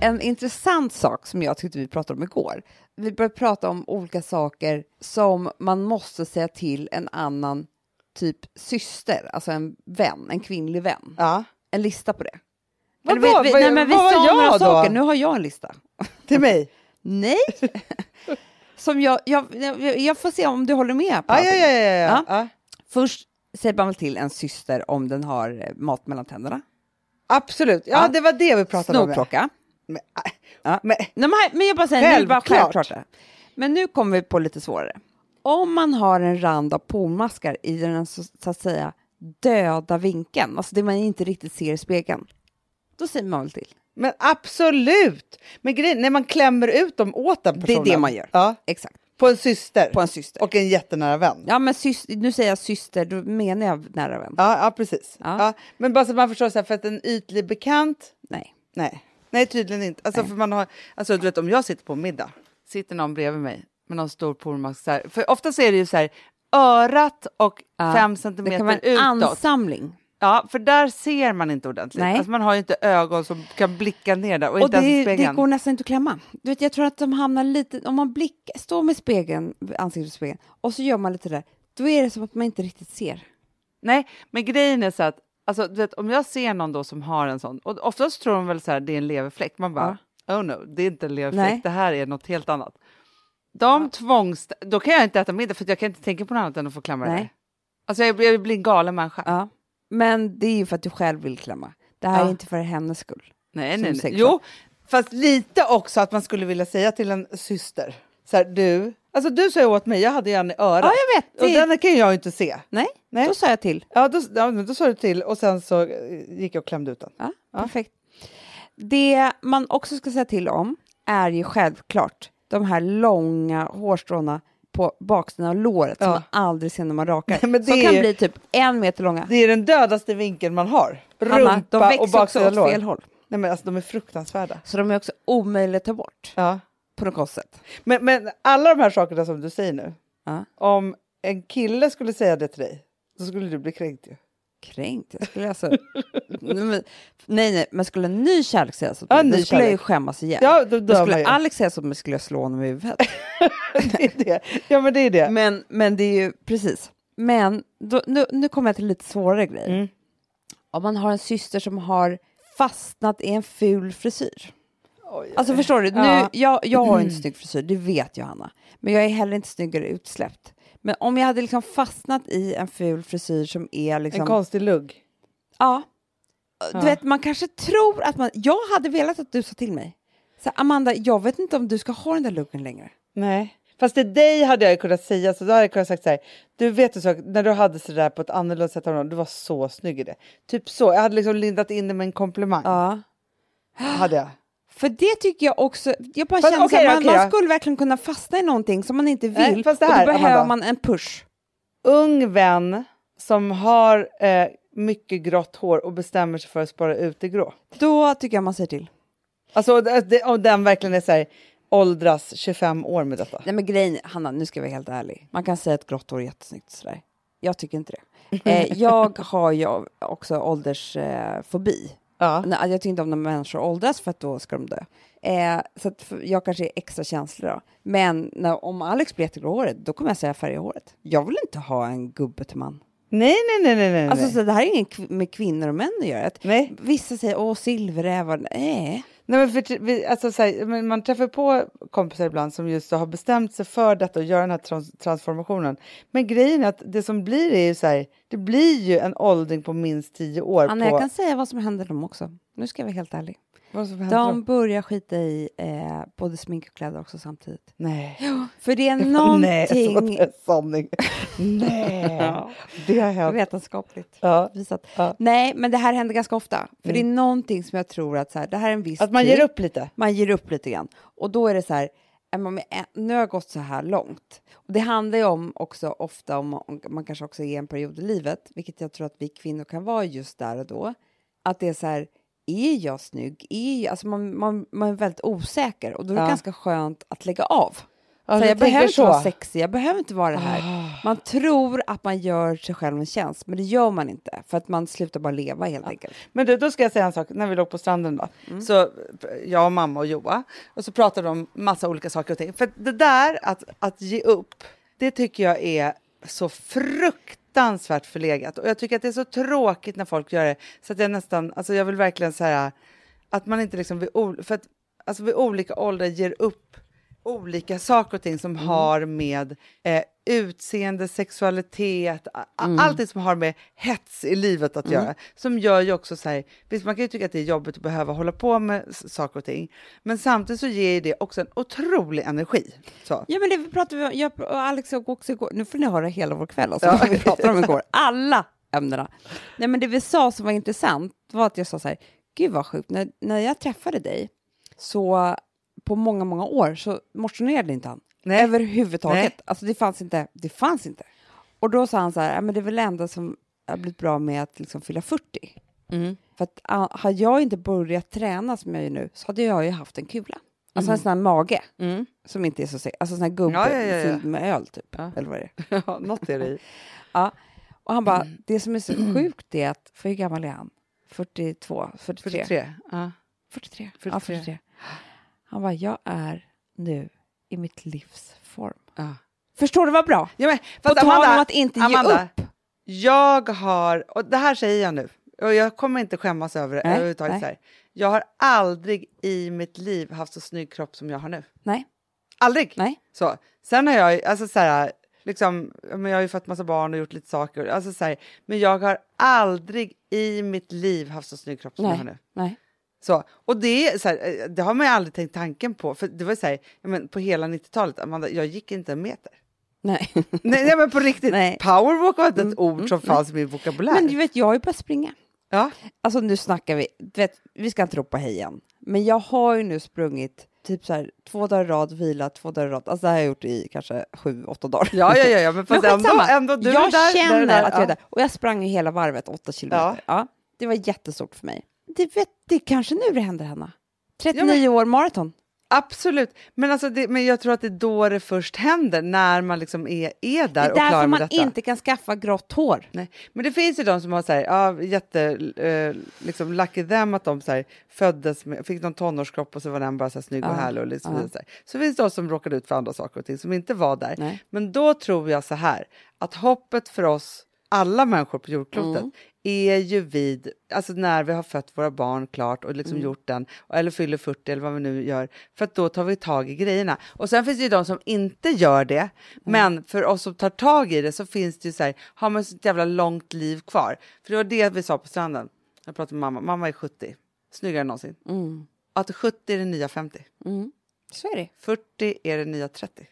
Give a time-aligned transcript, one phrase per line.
[0.00, 2.62] En intressant sak som jag tyckte vi pratade om igår.
[2.96, 7.66] Vi började prata om olika saker som man måste säga till en annan
[8.18, 11.14] typ syster, alltså en vän, en kvinnlig vän.
[11.18, 11.44] Ja.
[11.70, 12.38] En lista på det.
[13.02, 14.58] Vad Eller var- vi, vad- nej, men vi vad sa några då?
[14.58, 15.74] saker, nu har jag en lista.
[16.26, 16.70] Till mig?
[17.02, 17.38] Nej!
[18.76, 19.46] som jag, jag,
[19.98, 21.98] jag, får se om du håller med på Ja, ja, ja.
[22.08, 22.48] ja, ja.
[22.88, 23.28] Först
[23.58, 26.60] säger man väl till en syster om den har eh, mat mellan tänderna.
[27.26, 27.82] Absolut.
[27.86, 28.08] Ja, Ja.
[28.08, 29.04] det var det vi pratade om.
[29.04, 29.48] Snorklocka.
[29.92, 30.32] Men, äh,
[30.62, 30.80] Ja.
[30.82, 30.96] men,
[31.52, 32.92] men, jag bara säger, nu bara Självklart.
[33.54, 34.92] Men nu kommer vi på lite svårare.
[35.42, 38.92] Om man har en rand av pormaskar i den så, så att säga
[39.42, 42.26] döda vinkeln, alltså det man inte riktigt ser i spegeln,
[42.98, 43.68] då säger man väl till.
[43.94, 45.38] men absolut!
[45.62, 47.84] Men grejen, när man klämmer ut dem åt den Det är personen.
[47.84, 48.28] det man gör.
[48.32, 49.90] Ja, Exakt, på en syster.
[49.92, 50.42] på en syster.
[50.42, 51.44] Och en jättenära vän.
[51.46, 54.34] Ja, men sys- nu säger jag syster, då menar jag nära vän.
[54.36, 55.16] Ja, ja precis.
[55.20, 55.36] Ja.
[55.38, 55.52] Ja.
[55.78, 58.54] Men bara så att man förstår, så här, för att en ytlig bekant, Nej.
[58.74, 59.04] nej.
[59.30, 60.00] Nej, tydligen inte.
[60.04, 62.30] Alltså, för man har, alltså, du vet, om jag sitter på middag,
[62.68, 65.78] sitter någon bredvid mig med någon stor pormask, så här, för ofta så är det
[65.78, 66.08] ju så här,
[66.52, 69.02] örat och Ja, fem Det centimeter kan vara en utåt.
[69.04, 69.96] ansamling.
[70.18, 72.00] Ja, för där ser man inte ordentligt.
[72.00, 72.16] Nej.
[72.16, 75.06] Alltså, man har ju inte ögon som kan blicka ner där och, Och inte ens
[75.06, 76.18] det, det går nästan inte att klämma.
[76.32, 80.12] Du vet, jag tror att de hamnar lite, om man blickar, står med spegeln, ansiktet
[80.12, 81.42] spegeln och så gör man lite där,
[81.74, 83.22] då är det som att man inte riktigt ser.
[83.82, 85.18] Nej, men grejen är så att
[85.50, 88.46] alltså, vet, om jag ser någon då som har en sån, och oftast tror de
[88.46, 89.58] väl så här, det är en leverfläck.
[89.58, 89.98] Man bara,
[90.28, 91.60] oh no, det är inte en leverfläck, Nej.
[91.62, 92.74] det här är något helt annat.
[93.52, 94.48] De tvångs...
[94.60, 96.66] Då kan jag inte äta middag för jag kan inte tänka på något annat än
[96.66, 97.20] att få klämma det Nej.
[97.20, 97.30] där.
[97.86, 99.22] Alltså jag, jag blir en galen människa.
[99.26, 99.48] Ja.
[99.90, 101.72] Men det är ju för att du själv vill klämma.
[101.98, 102.26] Det här Ja.
[102.26, 103.32] är inte för hennes skull.
[103.54, 104.12] Nej, nej, nej.
[104.16, 104.40] Jo,
[104.88, 107.94] fast lite också att man skulle vilja säga till en syster,
[108.24, 110.84] så här, du, Alltså du sa ju åt mig, jag hade en i örat.
[110.84, 111.42] Ja, jag vet.
[111.42, 112.56] Och den kan jag ju inte se.
[112.70, 113.28] Nej, Nej.
[113.28, 113.84] då sa jag till.
[113.94, 116.90] Ja, då, ja, då sa du till och sen så eh, gick jag och klämde
[116.92, 117.10] ut den.
[117.18, 117.90] Ja, Perfekt.
[118.76, 124.40] Det man också ska säga till om är ju självklart de här långa hårstråna
[124.72, 126.12] på baksidan av låret som Ja.
[126.12, 127.38] man aldrig ser när man rakar.
[127.42, 129.26] Nej, men det som kan ju- bli typ en meter långa.
[129.28, 131.00] Det är den dödaste vinkeln man har.
[131.20, 131.36] Hanna,
[131.70, 132.68] de Rumpa och växer också åt lår.
[132.70, 133.04] fel håll.
[133.28, 134.58] Nej men alltså de är fruktansvärda.
[134.64, 136.60] Så de är också omöjliga att ta bort Ja.
[137.00, 137.60] På något konstigt sätt.
[137.84, 139.92] Men, men alla de här sakerna som du säger nu.
[140.24, 140.44] Ja.
[140.54, 142.84] Om en kille skulle säga det till dig,
[143.18, 144.16] då skulle du bli kränkt ju.
[144.62, 145.14] Kränkt.
[145.18, 145.70] Jag skulle alltså...
[147.26, 150.22] nej, nej, men skulle en ny kärlek säga så, Ja, då skulle jag ju skämmas
[150.22, 150.40] igen.
[150.42, 151.26] Ja, då Då skulle.
[151.26, 152.96] Alex säga så, men skulle jag slå honom i huvudet.
[153.74, 154.40] det är det.
[154.68, 155.30] Ja men det är det.
[155.30, 156.90] Men, men det är ju precis.
[157.16, 159.68] Men då, nu, nu kommer jag till lite svårare grejer.
[159.68, 159.88] Mm.
[160.70, 162.18] Om man har en syster som har
[162.58, 164.52] fastnat i en ful frisyr.
[165.12, 166.28] Oj, Alltså förstår du, nu, Ja.
[166.32, 168.50] jag, jag har inte snygg frisyr, det vet Johanna.
[168.80, 170.54] Men jag är heller inte snyggare utsläppt.
[170.80, 174.20] Men om jag hade liksom fastnat i en ful frisyr som är liksom...
[174.20, 174.94] En konstig lugg.
[175.58, 175.82] Ja.
[176.72, 176.84] Du Ja.
[176.84, 178.30] vet, man kanske tror att man...
[178.34, 179.96] Jag hade velat att du sa till mig.
[180.44, 182.90] Så Amanda, jag vet inte om du ska ha den där luggen längre.
[183.14, 183.56] Nej.
[183.80, 185.44] Fast till dig hade jag kunnat säga så.
[185.44, 186.18] Då hade jag kunnat sagt så här.
[186.56, 188.84] Du vet du så, när du hade så där på ett annorlunda sätt.
[188.84, 190.14] Du var så snygg i det.
[190.50, 190.84] Typ så.
[190.92, 192.62] Jag hade liksom lindat in det med en komplimang.
[192.64, 192.98] Ja.
[193.76, 194.28] Hade jag.
[194.70, 197.48] För det tycker jag också, jag bara Fast känner här, då, man, okej man skulle
[197.48, 200.12] verkligen kunna fastna i någonting som man inte vill Nej, fast det och här, då
[200.12, 200.46] behöver Amanda.
[200.46, 201.24] man en push.
[201.84, 202.84] Ung vän
[203.18, 207.54] som har eh, mycket grått hår och bestämmer sig för att spara ut det grå.
[207.78, 208.90] Då tycker jag man säger till.
[209.52, 211.26] Alltså det, om den verkligen är så här,
[211.68, 213.42] åldras 25 år med detta.
[213.44, 215.26] Nej men grejen, Hanna, nu ska jag vara helt ärlig.
[215.30, 217.00] Man kan säga att grått hår är jättesnyggt sådär.
[217.40, 218.00] Jag tycker inte det.
[218.44, 219.66] Eh, jag har ju
[219.98, 221.84] också åldersfobi.
[221.84, 221.96] Eh.
[222.20, 222.44] Ja.
[222.46, 224.78] Nej, Jag tycker inte om när människor åldras för att då ska de dö.
[225.22, 225.92] Eh, så
[226.22, 227.60] jag kanske är extra känslig då.
[227.82, 230.94] Men när, om Alex blir jättegråhårig, då kommer jag säga färga håret.
[231.02, 232.80] Jag vill inte ha en gubbe till man.
[233.08, 234.08] Nej, nej, nej, nej, nej.
[234.08, 236.26] Alltså så det här är inget med kvinnor och män att göra.
[236.26, 236.72] Att nej.
[236.80, 238.46] Vissa säger åh silverrävar.
[238.50, 239.04] Nej.
[239.30, 243.06] Nej, men för, vi, alltså, så här, man träffar på kompisar ibland som just har
[243.06, 245.76] bestämt sig för detta och gör den här trans transformationen.
[246.10, 249.16] Men grejen är att det som blir är ju så här, det blir ju en
[249.16, 250.66] åldring på minst tio år.
[250.68, 252.30] Anna, på, jag kan säga vad som händer dem också.
[252.56, 253.38] Nu ska jag vara helt ärlig.
[254.10, 257.74] De börjar skita i eh, både smink och kläder också samtidigt.
[257.76, 258.18] Nej.
[258.60, 260.88] För det är Nej, någonting så det är sanning.
[261.38, 262.50] Nej, Ja.
[262.86, 263.34] det har hänt.
[263.34, 264.50] vetenskapligt Ja.
[264.54, 264.86] visat.
[264.96, 265.14] Ja.
[265.18, 266.68] Nej, men det här händer ganska ofta.
[266.84, 269.00] För det är någonting som jag tror att så här, det här är en viss
[269.00, 269.30] Att man tid.
[269.30, 269.90] ger upp lite.
[269.94, 270.88] Man ger upp lite grann.
[270.96, 271.88] Och då är det så här,
[272.94, 274.42] nu har jag gått så här långt.
[274.52, 277.66] Och det handlar ju om också ofta om om man kanske också är i en
[277.66, 280.94] period i livet, vilket jag tror att vi kvinnor kan vara just där och då.
[281.42, 282.06] Att det är så här,
[282.50, 283.46] är jag snygg?
[283.50, 286.28] Är jag, alltså man, man, man är väldigt osäker och då är det Ja.
[286.28, 287.76] ganska skönt att lägga av.
[288.26, 289.02] Ja, så jag tänker behöver inte så.
[289.06, 290.58] vara sexig, jag behöver inte vara det här.
[290.60, 291.00] Ah.
[291.04, 294.42] Man tror att man gör sig själv en tjänst, men det gör man inte.
[294.46, 296.14] För att man slutar bara leva helt enkelt.
[296.32, 297.26] Men du, då ska jag säga en sak.
[297.30, 298.28] När vi låg på stranden då,
[298.60, 298.88] så
[299.46, 300.42] jag och mamma och Joa,
[300.74, 302.52] och så pratade de om massa olika saker och ting.
[302.52, 304.54] För det där att, att ge upp,
[304.98, 305.92] det tycker jag är
[306.26, 306.48] så
[307.50, 308.58] fruktansvärt förlegat.
[308.58, 310.56] Och jag tycker att det är så tråkigt när folk gör det.
[310.82, 312.72] Så att jag nästan, alltså jag vill verkligen säga
[313.30, 314.62] att man inte liksom vid, ol- för att,
[315.06, 316.76] alltså vid olika åldrar ger upp
[317.22, 323.54] olika saker och ting som har med eh, utseende, sexualitet, a- allting som har med
[323.74, 325.14] hets i livet att göra.
[325.36, 327.76] Som gör ju också så här, visst man kan ju tycka att det är jobbigt
[327.76, 331.46] att behöva hålla på med saker och ting, men samtidigt så ger det också en
[331.56, 332.74] otrolig energi.
[333.04, 333.24] Så.
[333.28, 335.50] Ja, men det pratade vi om, jag och Alex och också igår.
[335.54, 337.82] Nu får ni höra hela vår kväll, alltså, vad vi pratade om igår.
[337.90, 339.10] Alla ämnena.
[339.56, 341.96] Nej, men det vi sa som var intressant var att jag sa så här,
[342.36, 344.28] gud vad sjukt, när, när jag träffade dig
[344.76, 345.36] så
[345.90, 348.00] på många, många år så motionerade inte han.
[348.24, 348.44] Nej.
[348.44, 349.22] Överhuvudtaget.
[349.22, 349.36] Nej.
[349.44, 350.26] Alltså det fanns inte.
[350.32, 351.04] Det fanns inte.
[351.60, 353.36] Och då sa han så här, "Ja, men det är väl det enda som
[353.66, 355.62] har blivit bra med att liksom fylla 40.
[356.36, 356.60] För att
[357.00, 360.04] hade jag inte börjat träna som jag gör nu så hade jag ju haft en
[360.06, 360.38] kula.
[360.72, 361.62] Alltså en sån här mage
[362.24, 362.96] som inte är så sexig.
[363.00, 364.94] Alltså en sån här gubbe Ja, ja, ja, fylld med öl typ.
[365.16, 365.82] Eller vad det är.
[365.86, 366.58] Ja, något är det i.
[367.12, 367.32] Ja.
[367.84, 370.70] Och han bara, det som är så sjukt är att, för hur gammal är han?
[371.08, 371.90] 42?
[371.98, 372.30] 43?
[372.30, 372.72] 43.
[372.90, 373.10] Ja.
[373.52, 373.90] 43.
[373.98, 374.10] 43.
[374.14, 374.58] Ja, 43.
[375.50, 376.46] Han bara, jag är
[376.76, 377.08] nu
[377.48, 378.78] i mitt livs form.
[378.96, 379.14] Ja.
[379.58, 380.28] Förstår du vad bra?
[380.36, 382.46] Ja, men, På fast tal Amanda, om att inte ge Amanda, upp.
[382.84, 385.08] Jag har, och det här säger jag nu,
[385.42, 387.32] och jag kommer inte skämmas över det Nej, överhuvudtaget.
[387.32, 387.40] nej.
[387.40, 387.58] Så här.
[387.92, 391.42] Jag har aldrig i mitt liv haft så snygg kropp som jag har nu.
[391.62, 391.84] Nej,
[392.38, 392.74] Aldrig!
[392.76, 393.00] nej.
[393.12, 393.36] Så.
[393.62, 394.92] Sen har jag, alltså så här,
[395.22, 398.16] liksom, men jag har ju fått massa barn och gjort lite saker, alltså så här,
[398.46, 402.14] men jag har aldrig i mitt liv haft så snygg kropp som jag har Nej,
[402.14, 402.18] nu.
[402.42, 402.56] nej.
[403.02, 406.08] Så, och det, så här, eh, det har man ju aldrig tänkt tanken på, för
[406.08, 409.32] det var så här, men på hela 90-talet, Amanda, jag gick inte en meter.
[409.82, 410.10] Nej.
[410.14, 411.58] Nej, nej men på riktigt, Nej.
[411.60, 413.92] powerwalk var inte ett Mm, ord mm, som fanns i min vokabulär.
[413.92, 415.14] Men du vet, jag har ju börjat springa.
[415.50, 415.70] ja.
[416.02, 418.60] Alltså nu snackar vi, du vet, vi ska inte ropa hej igen.
[418.80, 422.50] Men jag har ju nu sprungit typ så här två dagar i rad, vilat två
[422.50, 422.82] dagar i rad.
[422.86, 424.88] Alltså det här har jag gjort i kanske sju, åtta dagar.
[424.92, 427.12] Ja, ja, ja, men fast Men ändå, ändå, du jag är där.
[427.28, 427.96] känner där, att jag är där.
[428.02, 430.02] Och jag sprang ju hela varvet, åtta kilometer.
[430.06, 430.14] Ja.
[430.14, 430.26] Ja.
[430.58, 431.64] det var jättestort för mig.
[431.96, 433.72] Det, vet, det är kanske nu det händer, Hanna.
[434.22, 435.32] 39 Ja, men- år maraton.
[435.72, 439.42] Absolut, men, alltså det, men jag tror att det är då det först händer, när
[439.42, 441.42] man liksom är, är Det där är och klar därför med man detta.
[441.42, 442.88] inte kan skaffa grått hår.
[442.92, 443.10] Nej.
[443.32, 445.22] Men det finns ju de som har så här, ja, jätte,
[445.56, 445.94] eh,
[446.26, 449.80] liksom lucky them att de så här, föddes med, fick någon tonårskropp och så var
[449.80, 450.80] den bara så här, snygg och Ja, härlig.
[450.82, 451.28] Och liksom, ja.
[451.28, 451.46] så, här.
[451.64, 453.96] så finns det de som råkade ut för andra saker och ting som inte var
[453.96, 454.14] där.
[454.18, 454.42] Nej.
[454.50, 455.84] Men då tror jag så här,
[456.18, 459.12] att hoppet för oss, alla människor på jordklotet, Mm.
[459.42, 463.04] är ju vid, alltså när vi har fött våra barn klart och liksom Mm.
[463.04, 466.16] gjort den, eller fyller 40 eller vad vi nu gör, för att då tar vi
[466.16, 466.98] tag i grejerna.
[467.06, 469.10] Och sen finns det ju de som inte gör det, Mm.
[469.44, 472.30] men för oss som tar tag i det så finns det ju så här, har
[472.30, 473.96] man så ett jävla långt liv kvar.
[474.22, 475.48] För det var det vi sa på stranden,
[475.86, 477.16] jag pratade med mamma, mamma är 70,
[477.52, 478.14] snyggare än någonsin.
[478.28, 478.66] Mm.
[478.92, 480.72] Att 70 är det nya 50, Mm.
[481.12, 481.48] Så är det.
[481.58, 483.06] 40 är det nya 30.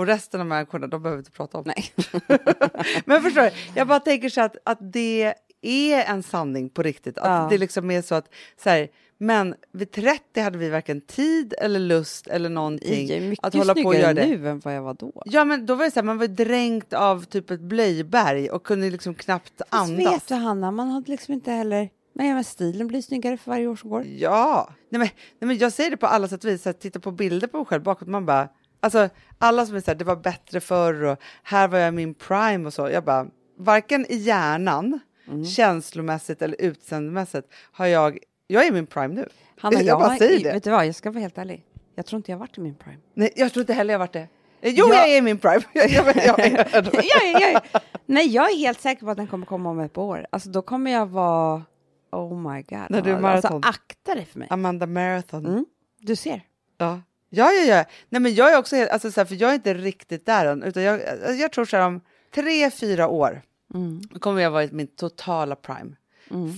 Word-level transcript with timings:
Och 0.00 0.06
resten 0.06 0.40
av 0.40 0.46
människorna, 0.46 0.86
de 0.86 1.02
behöver 1.02 1.18
inte 1.18 1.30
prata 1.30 1.58
om. 1.58 1.64
Nej. 1.66 1.92
Men 3.04 3.22
förstår 3.22 3.42
du, 3.42 3.50
jag 3.74 3.88
bara 3.88 4.00
tänker 4.00 4.28
så 4.28 4.40
att, 4.40 4.56
att 4.64 4.92
det 4.92 5.34
är 5.62 6.04
en 6.04 6.22
sanning 6.22 6.70
på 6.70 6.82
riktigt. 6.82 7.18
Att 7.18 7.24
Ja. 7.42 7.46
det 7.50 7.58
liksom 7.58 7.90
är 7.90 8.02
så 8.02 8.14
att, 8.14 8.28
så 8.62 8.70
här, 8.70 8.88
men 9.18 9.54
vid 9.72 9.90
30 9.90 10.40
hade 10.40 10.58
vi 10.58 10.70
varken 10.70 11.00
tid 11.00 11.54
eller 11.58 11.80
lust 11.80 12.26
eller 12.26 12.48
någonting 12.48 13.06
Jag 13.08 13.16
är 13.18 13.28
mycket 13.28 13.44
att 13.44 13.54
hålla 13.54 13.74
på 13.74 13.80
och 13.80 13.94
göra 13.94 14.14
det. 14.14 14.26
nu 14.26 14.48
än 14.48 14.60
vad 14.64 14.74
jag 14.76 14.82
var 14.82 14.94
då. 14.94 15.22
Ja, 15.24 15.44
men 15.44 15.66
då 15.66 15.74
var 15.74 15.84
det 15.84 15.90
så 15.90 16.00
här, 16.00 16.04
man 16.04 16.18
var 16.18 16.26
dränkt 16.26 16.92
av 16.92 17.24
typ 17.24 17.50
ett 17.50 17.60
blöjberg 17.60 18.50
och 18.50 18.62
kunde 18.62 18.90
liksom 18.90 19.14
knappt 19.14 19.62
andas. 19.68 20.12
vet 20.14 20.28
du 20.28 20.34
Hanna, 20.34 20.70
man 20.70 20.88
hade 20.90 21.10
liksom 21.10 21.34
inte 21.34 21.52
heller... 21.52 21.88
Men, 22.12 22.26
ja, 22.26 22.34
men 22.34 22.44
stilen 22.44 22.86
blir 22.86 23.02
snyggare 23.02 23.36
för 23.36 23.50
varje 23.50 23.66
år 23.66 23.76
som 23.76 23.90
går. 23.90 24.04
Ja, 24.06 24.68
nej 24.90 24.98
men, 24.98 25.08
nej 25.38 25.48
men 25.48 25.58
jag 25.58 25.72
säger 25.72 25.90
det 25.90 25.96
på 25.96 26.06
alla 26.06 26.28
sätt 26.28 26.44
och 26.44 26.50
vis, 26.50 26.66
titta 26.80 27.00
på 27.00 27.10
bilder 27.10 27.46
på 27.46 27.56
mig 27.56 27.66
själv 27.66 27.82
bakåt, 27.82 28.08
man 28.08 28.26
bara, 28.26 28.48
alltså 28.80 29.08
alla 29.38 29.66
som 29.66 29.76
är 29.76 29.80
så 29.80 29.90
här, 29.90 29.94
det 29.98 30.04
var 30.04 30.16
bättre 30.16 30.60
förr 30.60 31.02
och 31.04 31.18
här 31.42 31.68
var 31.68 31.78
jag 31.78 31.88
i 31.88 31.92
min 31.92 32.14
prime 32.14 32.66
och 32.66 32.74
så, 32.74 32.90
jag 32.90 33.04
bara, 33.04 33.26
varken 33.58 34.06
i 34.08 34.16
hjärnan, 34.16 35.00
Mm. 35.28 35.44
känslomässigt 35.44 36.42
eller 36.42 36.60
utseendemässigt 36.60 37.48
har 37.72 37.86
jag, 37.86 38.18
jag 38.46 38.64
är 38.64 38.68
i 38.68 38.72
min 38.72 38.86
prime 38.86 39.14
nu. 39.14 39.28
Hanna, 39.60 39.76
jag, 39.76 39.84
jag, 39.84 40.00
bara 40.00 40.16
säger 40.16 40.44
det. 40.44 40.52
Vet 40.52 40.64
du 40.64 40.70
vad, 40.70 40.86
jag 40.86 40.94
ska 40.94 41.10
vara 41.10 41.20
helt 41.20 41.38
ärlig. 41.38 41.64
Jag 41.94 42.06
tror 42.06 42.16
inte 42.16 42.30
jag 42.30 42.38
varit 42.38 42.58
i 42.58 42.60
min 42.60 42.74
prime. 42.74 42.96
Nej, 43.14 43.32
jag 43.36 43.52
tror 43.52 43.60
inte 43.62 43.72
heller 43.72 43.94
jag 43.94 43.98
varit 43.98 44.12
det. 44.12 44.28
Eh, 44.60 44.72
Jo, 44.74 44.86
Jag- 44.88 44.96
jag 44.96 45.08
är 45.12 45.16
i 45.18 45.20
min 45.22 45.38
prime. 45.38 45.62
Jag, 45.72 45.90
jag, 45.90 46.16
jag, 47.42 47.60
nej, 48.06 48.26
jag 48.34 48.50
är 48.52 48.56
helt 48.58 48.80
säker 48.80 49.04
på 49.04 49.10
att 49.10 49.16
den 49.16 49.26
kommer 49.26 49.46
komma 49.46 49.70
om 49.70 49.80
ett 49.80 49.92
par 49.92 50.02
år. 50.02 50.26
Alltså 50.32 50.48
då 50.50 50.62
kommer 50.62 50.90
jag 50.90 51.06
vara... 51.06 51.62
Oh 52.12 52.52
my 52.52 52.62
god. 52.62 52.86
När 52.90 53.00
du 53.02 53.10
är 53.10 53.22
alltså, 53.22 53.60
akta 53.62 54.14
dig 54.14 54.24
för 54.24 54.38
mig. 54.38 54.48
Amanda 54.50 54.86
Marathon. 54.86 55.46
Mm. 55.46 55.64
Du 55.98 56.16
ser. 56.16 56.42
Ja. 56.78 57.00
Ja, 57.30 57.50
ja, 57.52 57.76
ja. 57.76 57.84
Nej, 58.08 58.20
men 58.20 58.34
jag 58.34 58.52
är 58.52 58.58
också 58.58 58.76
helt, 58.76 58.90
alltså, 58.90 59.12
så 59.12 59.20
här, 59.20 59.24
för 59.24 59.34
jag 59.34 59.50
är 59.50 59.54
inte 59.54 59.74
riktigt 59.74 60.26
där 60.26 60.46
än, 60.46 60.62
utan 60.62 60.82
jag, 60.82 61.00
jag 61.38 61.52
tror 61.52 61.64
så 61.64 61.76
här 61.76 61.86
om 61.86 62.00
tre, 62.34 62.70
fyra 62.70 63.08
år 63.08 63.42
Mm. 63.74 64.00
kommer 64.20 64.42
jag 64.42 64.50
vara 64.50 64.64
i 64.64 64.68
min 64.72 64.86
totala 64.86 65.56
prime. 65.56 65.96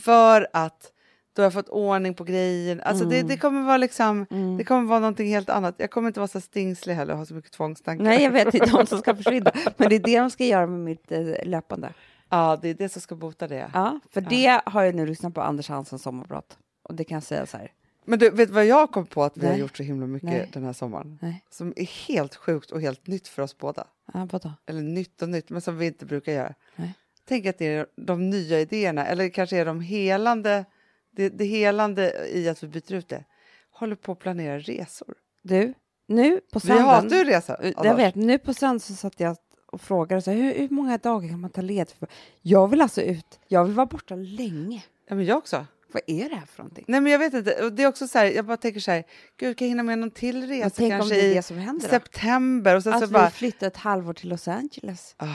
För 0.04 0.48
att 0.52 0.92
då 1.36 1.42
har 1.42 1.44
jag 1.44 1.52
fått 1.52 1.68
ordning 1.68 2.14
på 2.14 2.24
grejen. 2.24 2.80
Alltså 2.80 3.04
det, 3.04 3.22
det 3.22 3.36
kommer 3.36 3.62
vara 3.62 3.76
liksom, 3.76 4.26
det 4.58 4.64
kommer 4.64 4.88
vara 4.88 5.00
någonting 5.00 5.28
helt 5.28 5.48
annat. 5.50 5.74
Jag 5.78 5.90
kommer 5.90 6.08
inte 6.08 6.20
vara 6.20 6.28
så 6.28 6.40
stingslig 6.40 6.94
heller 6.94 7.12
och 7.12 7.18
ha 7.18 7.26
så 7.26 7.34
mycket 7.34 7.52
tvångstankar. 7.52 8.04
Nej, 8.04 8.22
jag 8.22 8.30
vet 8.30 8.54
inte 8.54 8.70
de 8.70 8.86
som 8.86 8.98
ska 8.98 9.16
försvinna. 9.16 9.50
Men 9.76 9.88
det 9.88 9.94
är 9.94 9.98
det 10.00 10.18
de 10.20 10.30
ska 10.30 10.44
göra 10.44 10.66
med 10.66 10.80
mitt 10.80 11.12
eh, 11.12 11.20
löpande. 11.44 11.92
Ja, 12.28 12.58
det 12.62 12.68
är 12.68 12.74
det 12.74 12.88
som 12.88 13.02
ska 13.02 13.14
bota 13.14 13.48
det. 13.48 13.70
Ja, 13.74 14.00
för 14.10 14.20
det 14.20 14.60
har 14.66 14.82
jag 14.82 14.94
nu 14.94 15.06
lyssnat 15.06 15.34
på 15.34 15.40
Anders 15.40 15.68
Hanssons 15.68 16.02
sommarprat. 16.02 16.58
Och 16.82 16.94
det 16.94 17.04
kan 17.04 17.14
jag 17.16 17.22
säga 17.22 17.46
så 17.46 17.56
här. 17.56 17.70
Men 18.04 18.18
du, 18.18 18.30
vet 18.30 18.48
du 18.48 18.54
vad 18.54 18.66
jag 18.66 18.90
kom 18.90 19.06
på 19.06 19.24
att 19.24 19.36
vi 19.36 19.46
har 19.46 19.52
Nej. 19.52 19.60
gjort 19.60 19.76
så 19.76 19.82
himla 19.82 20.06
mycket 20.06 20.30
Nej. 20.30 20.50
den 20.52 20.64
här 20.64 20.72
sommaren? 20.72 21.18
Nej. 21.22 21.44
Som 21.50 21.72
är 21.76 21.84
helt 22.08 22.34
sjukt 22.34 22.70
och 22.70 22.80
helt 22.80 23.06
nytt 23.06 23.28
för 23.28 23.42
oss 23.42 23.58
båda. 23.58 23.86
Ja, 24.14 24.28
vadå? 24.32 24.52
Eller 24.66 24.82
nytt 24.82 25.22
och 25.22 25.28
nytt, 25.28 25.50
men 25.50 25.60
som 25.60 25.78
vi 25.78 25.86
inte 25.86 26.06
brukar 26.06 26.32
göra. 26.32 26.54
Nej. 26.76 26.94
Tänk 27.28 27.46
att 27.46 27.58
det 27.58 27.66
är 27.66 27.86
de 27.96 28.30
nya 28.30 28.60
idéerna, 28.60 29.06
eller 29.06 29.28
kanske 29.28 29.56
är 29.56 29.64
de 29.64 29.80
helande, 29.80 30.64
det, 31.10 31.28
det 31.28 31.44
helande 31.44 32.28
i 32.32 32.48
att 32.48 32.62
vi 32.62 32.68
byter 32.68 32.94
ut 32.94 33.08
det. 33.08 33.24
Håller 33.70 33.96
på 33.96 34.12
att 34.12 34.18
planera 34.18 34.58
resor. 34.58 35.14
Du, 35.42 35.74
nu 36.06 36.40
på 36.52 36.58
Vi 36.58 36.66
sanden. 36.68 36.84
hatar 36.86 37.16
ju 37.16 37.24
resa. 37.24 37.56
Jag 37.62 37.86
Anders. 37.86 37.98
vet, 37.98 38.14
nu 38.14 38.38
på 38.38 38.54
söndag 38.54 38.80
så 38.80 38.94
satt 38.94 39.20
jag 39.20 39.36
och 39.66 39.80
frågade 39.80 40.22
så 40.22 40.30
här, 40.30 40.38
hur, 40.38 40.54
hur 40.54 40.68
många 40.68 40.98
dagar 40.98 41.28
kan 41.28 41.40
man 41.40 41.50
ta 41.50 41.60
led 41.60 41.90
för? 41.90 42.08
Jag 42.40 42.68
vill 42.68 42.80
alltså 42.80 43.02
ut, 43.02 43.40
jag 43.48 43.64
vill 43.64 43.74
vara 43.74 43.86
borta 43.86 44.14
länge. 44.14 44.84
Ja, 45.08 45.14
men 45.14 45.24
jag 45.24 45.38
också. 45.38 45.66
Vad 45.92 46.02
är 46.06 46.28
det 46.28 46.36
här 46.36 46.46
för 46.46 46.58
någonting? 46.62 46.84
Nej, 46.88 47.00
men 47.00 47.12
jag 47.12 47.18
vet 47.18 47.34
inte. 47.34 47.64
Och 47.64 47.72
det 47.72 47.82
är 47.82 47.86
också 47.86 48.08
så 48.08 48.18
här, 48.18 48.26
jag 48.26 48.44
bara 48.44 48.56
tänker 48.56 48.80
så 48.80 48.90
här, 48.90 49.04
gud, 49.36 49.56
kan 49.58 49.66
jag 49.66 49.70
hinna 49.70 49.82
med 49.82 49.98
någon 49.98 50.10
till 50.10 50.46
resa 50.48 50.62
Men 50.64 50.70
tänk 50.70 50.92
om 50.92 50.98
kanske 50.98 51.14
det 51.14 51.20
är 51.20 51.30
i 51.30 51.34
det 51.34 51.42
som 51.42 51.56
händer 51.58 51.88
september? 51.88 52.76
Och 52.76 52.82
sen 52.82 52.92
Att 52.92 53.00
så 53.00 53.06
vi 53.06 53.12
bara, 53.12 53.30
flyttar 53.30 53.66
ett 53.66 53.76
halvår 53.76 54.12
till 54.12 54.28
Los 54.28 54.48
Angeles 54.48 55.14
ah, 55.16 55.26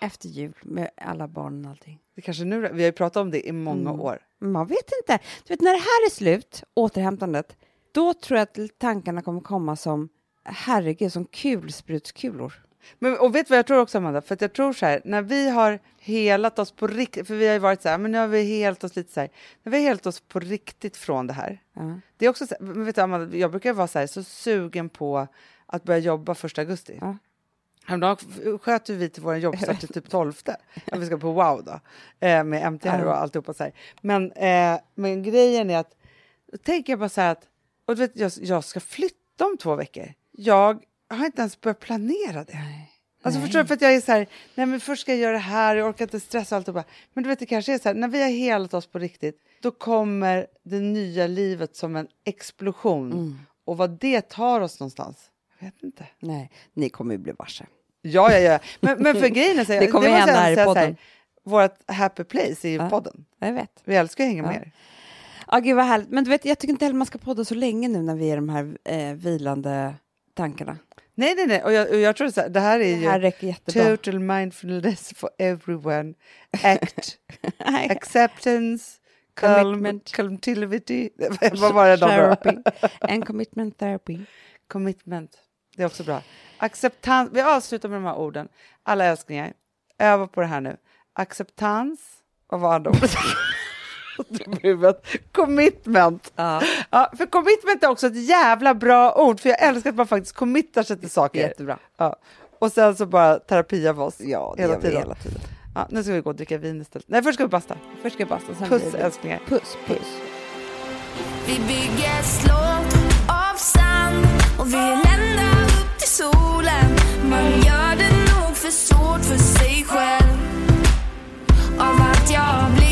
efter 0.00 0.28
jul 0.28 0.54
med 0.62 0.90
alla 0.96 1.28
barnen 1.28 1.64
och 1.64 1.70
allting. 1.70 1.98
det 2.16 2.22
kanske 2.22 2.44
nu, 2.44 2.60
vi 2.60 2.66
har 2.68 2.76
ju 2.78 2.92
pratat 2.92 3.16
om 3.20 3.30
det 3.30 3.48
i 3.48 3.52
många 3.52 3.90
Mm. 3.90 4.00
år. 4.00 4.18
Man 4.40 4.66
vet 4.66 4.90
inte. 5.02 5.18
Du 5.46 5.52
vet, 5.54 5.60
när 5.60 5.72
det 5.72 5.78
här 5.78 6.06
är 6.06 6.10
slut, 6.10 6.62
återhämtandet, 6.74 7.56
då 7.92 8.14
tror 8.14 8.38
jag 8.38 8.42
att 8.42 8.78
tankarna 8.78 9.22
kommer 9.22 9.40
komma 9.40 9.76
som 9.76 10.08
herregud, 10.44 11.12
som 11.12 11.24
kulsprutskulor. 11.24 12.61
Men, 12.98 13.18
och 13.18 13.34
vet 13.34 13.46
du 13.46 13.50
vad 13.50 13.58
jag 13.58 13.66
tror 13.66 13.78
också, 13.80 13.98
Amanda? 13.98 14.20
För 14.20 14.34
att 14.34 14.40
jag 14.40 14.52
tror 14.52 14.72
så 14.72 14.86
här, 14.86 15.02
när 15.04 15.22
vi 15.22 15.50
har 15.50 15.78
helat 15.98 16.58
oss 16.58 16.72
på 16.72 16.86
riktigt, 16.86 17.26
för 17.26 17.34
vi 17.34 17.46
har 17.46 17.52
ju 17.52 17.58
varit 17.58 17.82
så 17.82 17.88
här, 17.88 17.98
men 17.98 18.12
nu 18.12 18.18
har 18.18 18.26
vi 18.26 18.42
helat 18.42 18.84
oss 18.84 18.96
lite 18.96 19.12
så 19.12 19.20
här, 19.20 19.30
när 19.62 19.72
vi 19.72 19.78
har 19.78 19.84
helat 19.84 20.06
oss 20.06 20.20
på 20.20 20.40
riktigt 20.40 20.96
från 20.96 21.26
det 21.26 21.32
här. 21.32 21.60
Ja. 21.72 22.00
Det 22.16 22.26
är 22.26 22.30
också 22.30 22.46
så 22.46 22.54
här, 22.60 22.66
men 22.66 22.84
vet 22.84 22.94
du, 22.94 23.00
Amanda, 23.00 23.36
jag 23.36 23.50
brukar 23.50 23.72
vara 23.72 23.88
så 23.88 23.98
här, 23.98 24.06
så 24.06 24.22
sugen 24.22 24.88
på 24.88 25.26
att 25.66 25.84
börja 25.84 25.98
jobba 25.98 26.34
första 26.34 26.60
augusti. 26.60 26.98
Ja. 27.00 27.16
Häromdagen 27.84 28.18
sköt 28.62 28.88
vi 28.90 29.08
till 29.08 29.22
vår 29.22 29.36
jobbstart 29.36 29.80
till 29.80 29.88
typ 29.88 30.10
12. 30.10 30.32
När 30.92 30.98
vi 30.98 31.06
ska 31.06 31.18
på 31.18 31.32
Wow 31.32 31.64
då, 31.64 31.80
eh, 32.26 32.44
med 32.44 32.62
MTR 32.62 32.98
Ja. 32.98 33.04
och 33.04 33.20
alltihopa 33.20 33.54
så 33.54 33.64
här. 33.64 33.72
Men, 34.00 34.32
eh, 34.32 34.80
men 34.94 35.22
grejen 35.22 35.70
är 35.70 35.78
att, 35.78 35.94
då 36.52 36.58
tänker 36.58 36.92
jag 36.92 36.98
bara 37.00 37.08
så 37.08 37.20
här 37.20 37.32
att, 37.32 37.48
och 37.84 37.96
du 37.96 38.00
vet, 38.02 38.16
jag, 38.16 38.32
jag 38.40 38.64
ska 38.64 38.80
flytta 38.80 39.46
om 39.46 39.56
två 39.56 39.74
veckor. 39.74 40.12
Jag 40.30 40.82
har 41.16 41.26
inte 41.26 41.40
ens 41.40 41.60
börjat 41.60 41.80
planera 41.80 42.44
det. 42.44 42.58
Alltså 43.24 43.40
Nej. 43.40 43.46
förstår 43.48 43.60
du? 43.60 43.66
För 43.66 43.74
att 43.74 43.80
jag 43.82 43.94
är 43.94 44.00
så 44.00 44.12
här, 44.12 44.26
nej 44.54 44.66
men 44.66 44.80
först 44.80 45.02
ska 45.02 45.12
jag 45.12 45.18
göra 45.20 45.32
det 45.32 45.38
här, 45.38 45.76
jag 45.76 45.88
orkar 45.88 46.04
inte 46.04 46.20
stressa 46.20 46.54
och 46.54 46.56
allt 46.56 46.68
och 46.68 46.74
bara. 46.74 46.84
Men 47.14 47.24
du 47.24 47.28
vet, 47.28 47.38
det 47.38 47.46
kanske 47.46 47.74
är 47.74 47.78
så 47.78 47.88
här, 47.88 47.94
när 47.94 48.08
vi 48.08 48.22
har 48.22 48.28
helat 48.30 48.74
oss 48.74 48.86
på 48.86 48.98
riktigt, 48.98 49.38
då 49.62 49.70
kommer 49.70 50.46
det 50.64 50.80
nya 50.80 51.26
livet 51.26 51.76
som 51.76 51.96
en 51.96 52.08
explosion. 52.24 53.12
Mm. 53.12 53.38
Och 53.64 53.76
vad 53.76 53.90
det 53.90 54.20
tar 54.20 54.60
oss 54.60 54.80
någonstans, 54.80 55.18
jag 55.58 55.66
vet 55.66 55.82
inte. 55.82 56.06
Nej, 56.20 56.50
ni 56.74 56.88
kommer 56.88 57.14
ju 57.14 57.18
bli 57.18 57.32
varse. 57.38 57.66
Ja, 58.02 58.32
ja, 58.32 58.38
ja. 58.38 58.58
Men, 58.80 59.02
men 59.02 59.14
för 59.20 59.28
grejen 59.28 59.58
är 59.58 59.64
så 59.64 59.72
här, 59.72 59.80
Det 59.86 59.86
kommer 59.86 60.08
måste 60.08 60.18
hända 60.20 60.32
jag 60.32 60.40
här 60.40 60.62
i 60.62 60.66
podden. 60.66 60.96
Vårt 61.44 61.90
happy 61.90 62.24
place 62.24 62.68
är 62.68 62.70
ju 62.70 62.76
Ja. 62.76 62.90
podden. 62.90 63.24
Jag 63.38 63.52
vet. 63.52 63.80
Vi 63.84 63.96
älskar 63.96 64.24
att 64.24 64.28
hänga 64.30 64.42
Ja. 64.42 64.48
med 64.48 64.56
er. 64.56 64.72
Ja, 65.50 65.58
gud 65.58 65.76
vad 65.76 65.84
härligt. 65.84 66.08
Men 66.10 66.24
du 66.24 66.30
vet, 66.30 66.44
jag 66.44 66.58
tycker 66.58 66.72
inte 66.72 66.84
heller 66.84 66.96
man 66.98 67.06
ska 67.06 67.18
podda 67.18 67.44
så 67.44 67.54
länge 67.54 67.88
nu 67.88 68.02
när 68.02 68.14
vi 68.16 68.30
är 68.30 68.36
de 68.36 68.48
här 68.48 68.78
eh, 68.84 69.14
vilande 69.14 69.94
tankarna. 70.34 70.78
Nej, 71.14 71.34
nej, 71.34 71.46
nej. 71.46 71.62
Och 71.62 71.72
jag, 71.72 71.90
och 71.90 71.96
jag 71.98 72.16
tror 72.16 72.28
så 72.30 72.40
här, 72.40 72.48
det 72.48 72.60
här 72.60 72.74
är 72.80 72.84
Det 72.84 72.88
ju 72.90 73.08
här 73.08 73.20
räcker 73.20 73.46
jättebra. 73.46 73.96
total 73.96 74.18
mindfulness 74.20 75.12
for 75.16 75.30
everyone. 75.38 76.14
Act, 76.62 77.18
acceptance, 77.90 78.98
Commitment. 79.34 80.12
calmtility. 80.12 81.10
Vad 81.60 81.74
var 81.74 81.88
det? 81.88 81.96
Therapy. 81.98 82.50
And 83.00 83.26
commitment 83.26 83.78
therapy. 83.78 84.18
Commitment. 84.68 85.38
Det 85.76 85.82
är 85.82 85.86
också 85.86 86.04
bra. 86.04 86.22
Acceptans. 86.58 87.30
Vi 87.32 87.40
avslutar 87.40 87.88
med 87.88 87.96
de 87.96 88.04
här 88.04 88.16
orden. 88.16 88.48
Alla 88.82 89.04
älsklingar, 89.04 89.52
öva 89.98 90.26
på 90.26 90.40
det 90.40 90.46
här 90.46 90.60
nu. 90.60 90.76
Acceptans. 91.12 92.00
Vad 92.46 92.60
var 92.60 92.74
andra 92.74 92.90
ordet? 92.90 93.10
commitment. 95.32 96.32
Ja. 96.36 96.62
Ja, 96.90 97.10
för 97.18 97.26
commitment 97.26 97.82
är 97.84 97.88
också 97.90 98.06
ett 98.06 98.28
jävla 98.28 98.74
bra 98.74 99.14
ord, 99.14 99.40
för 99.40 99.48
jag 99.48 99.62
älskar 99.62 99.90
att 99.90 99.96
man 99.96 100.06
faktiskt 100.06 100.34
committar 100.36 100.82
sig 100.82 100.98
till 101.00 101.10
saker. 101.10 101.40
Jättebra. 101.40 101.78
Ja. 101.96 102.16
Och 102.58 102.72
sen 102.72 102.96
så 102.96 103.06
bara 103.06 103.38
terapi 103.38 103.88
av 103.88 104.00
oss 104.02 104.14
Ja, 104.18 104.54
det 104.56 104.62
hela 104.62 104.76
vi 104.76 104.82
tiden. 104.82 104.98
hela 104.98 105.14
tiden. 105.14 105.40
Ja, 105.74 105.86
nu 105.90 106.02
ska 106.02 106.12
vi 106.12 106.20
gå 106.20 106.30
och 106.30 106.36
dricka 106.36 106.58
vin 106.58 106.80
istället. 106.80 107.08
Nej, 107.08 107.22
först 107.22 107.34
ska 107.34 107.44
vi 107.44 107.48
basta. 107.50 107.76
Först 108.02 108.14
ska 108.14 108.22
jag 108.22 108.28
basta, 108.28 108.54
sen 108.58 108.68
Puss 108.68 108.90
blir 108.92 109.00
älsklingar. 109.00 109.40
Puss, 109.48 109.76
puss. 109.86 110.18
Vi 111.46 111.54
bygger 111.58 112.22
slott 112.22 112.94
av 113.28 113.56
sand 113.56 114.26
och 114.60 114.66
vill 114.66 115.02
ända 115.18 115.62
upp 115.64 115.98
till 115.98 116.08
solen 116.08 116.90
Man 117.30 117.44
gör 117.50 117.96
det 117.96 118.10
nog 118.32 118.56
för 118.56 118.70
svårt 118.70 119.20
för 119.20 119.38
sig 119.38 119.84
själv 119.88 120.38
Av 121.78 121.96
allt 122.08 122.30
jag 122.32 122.70
blev 122.76 122.91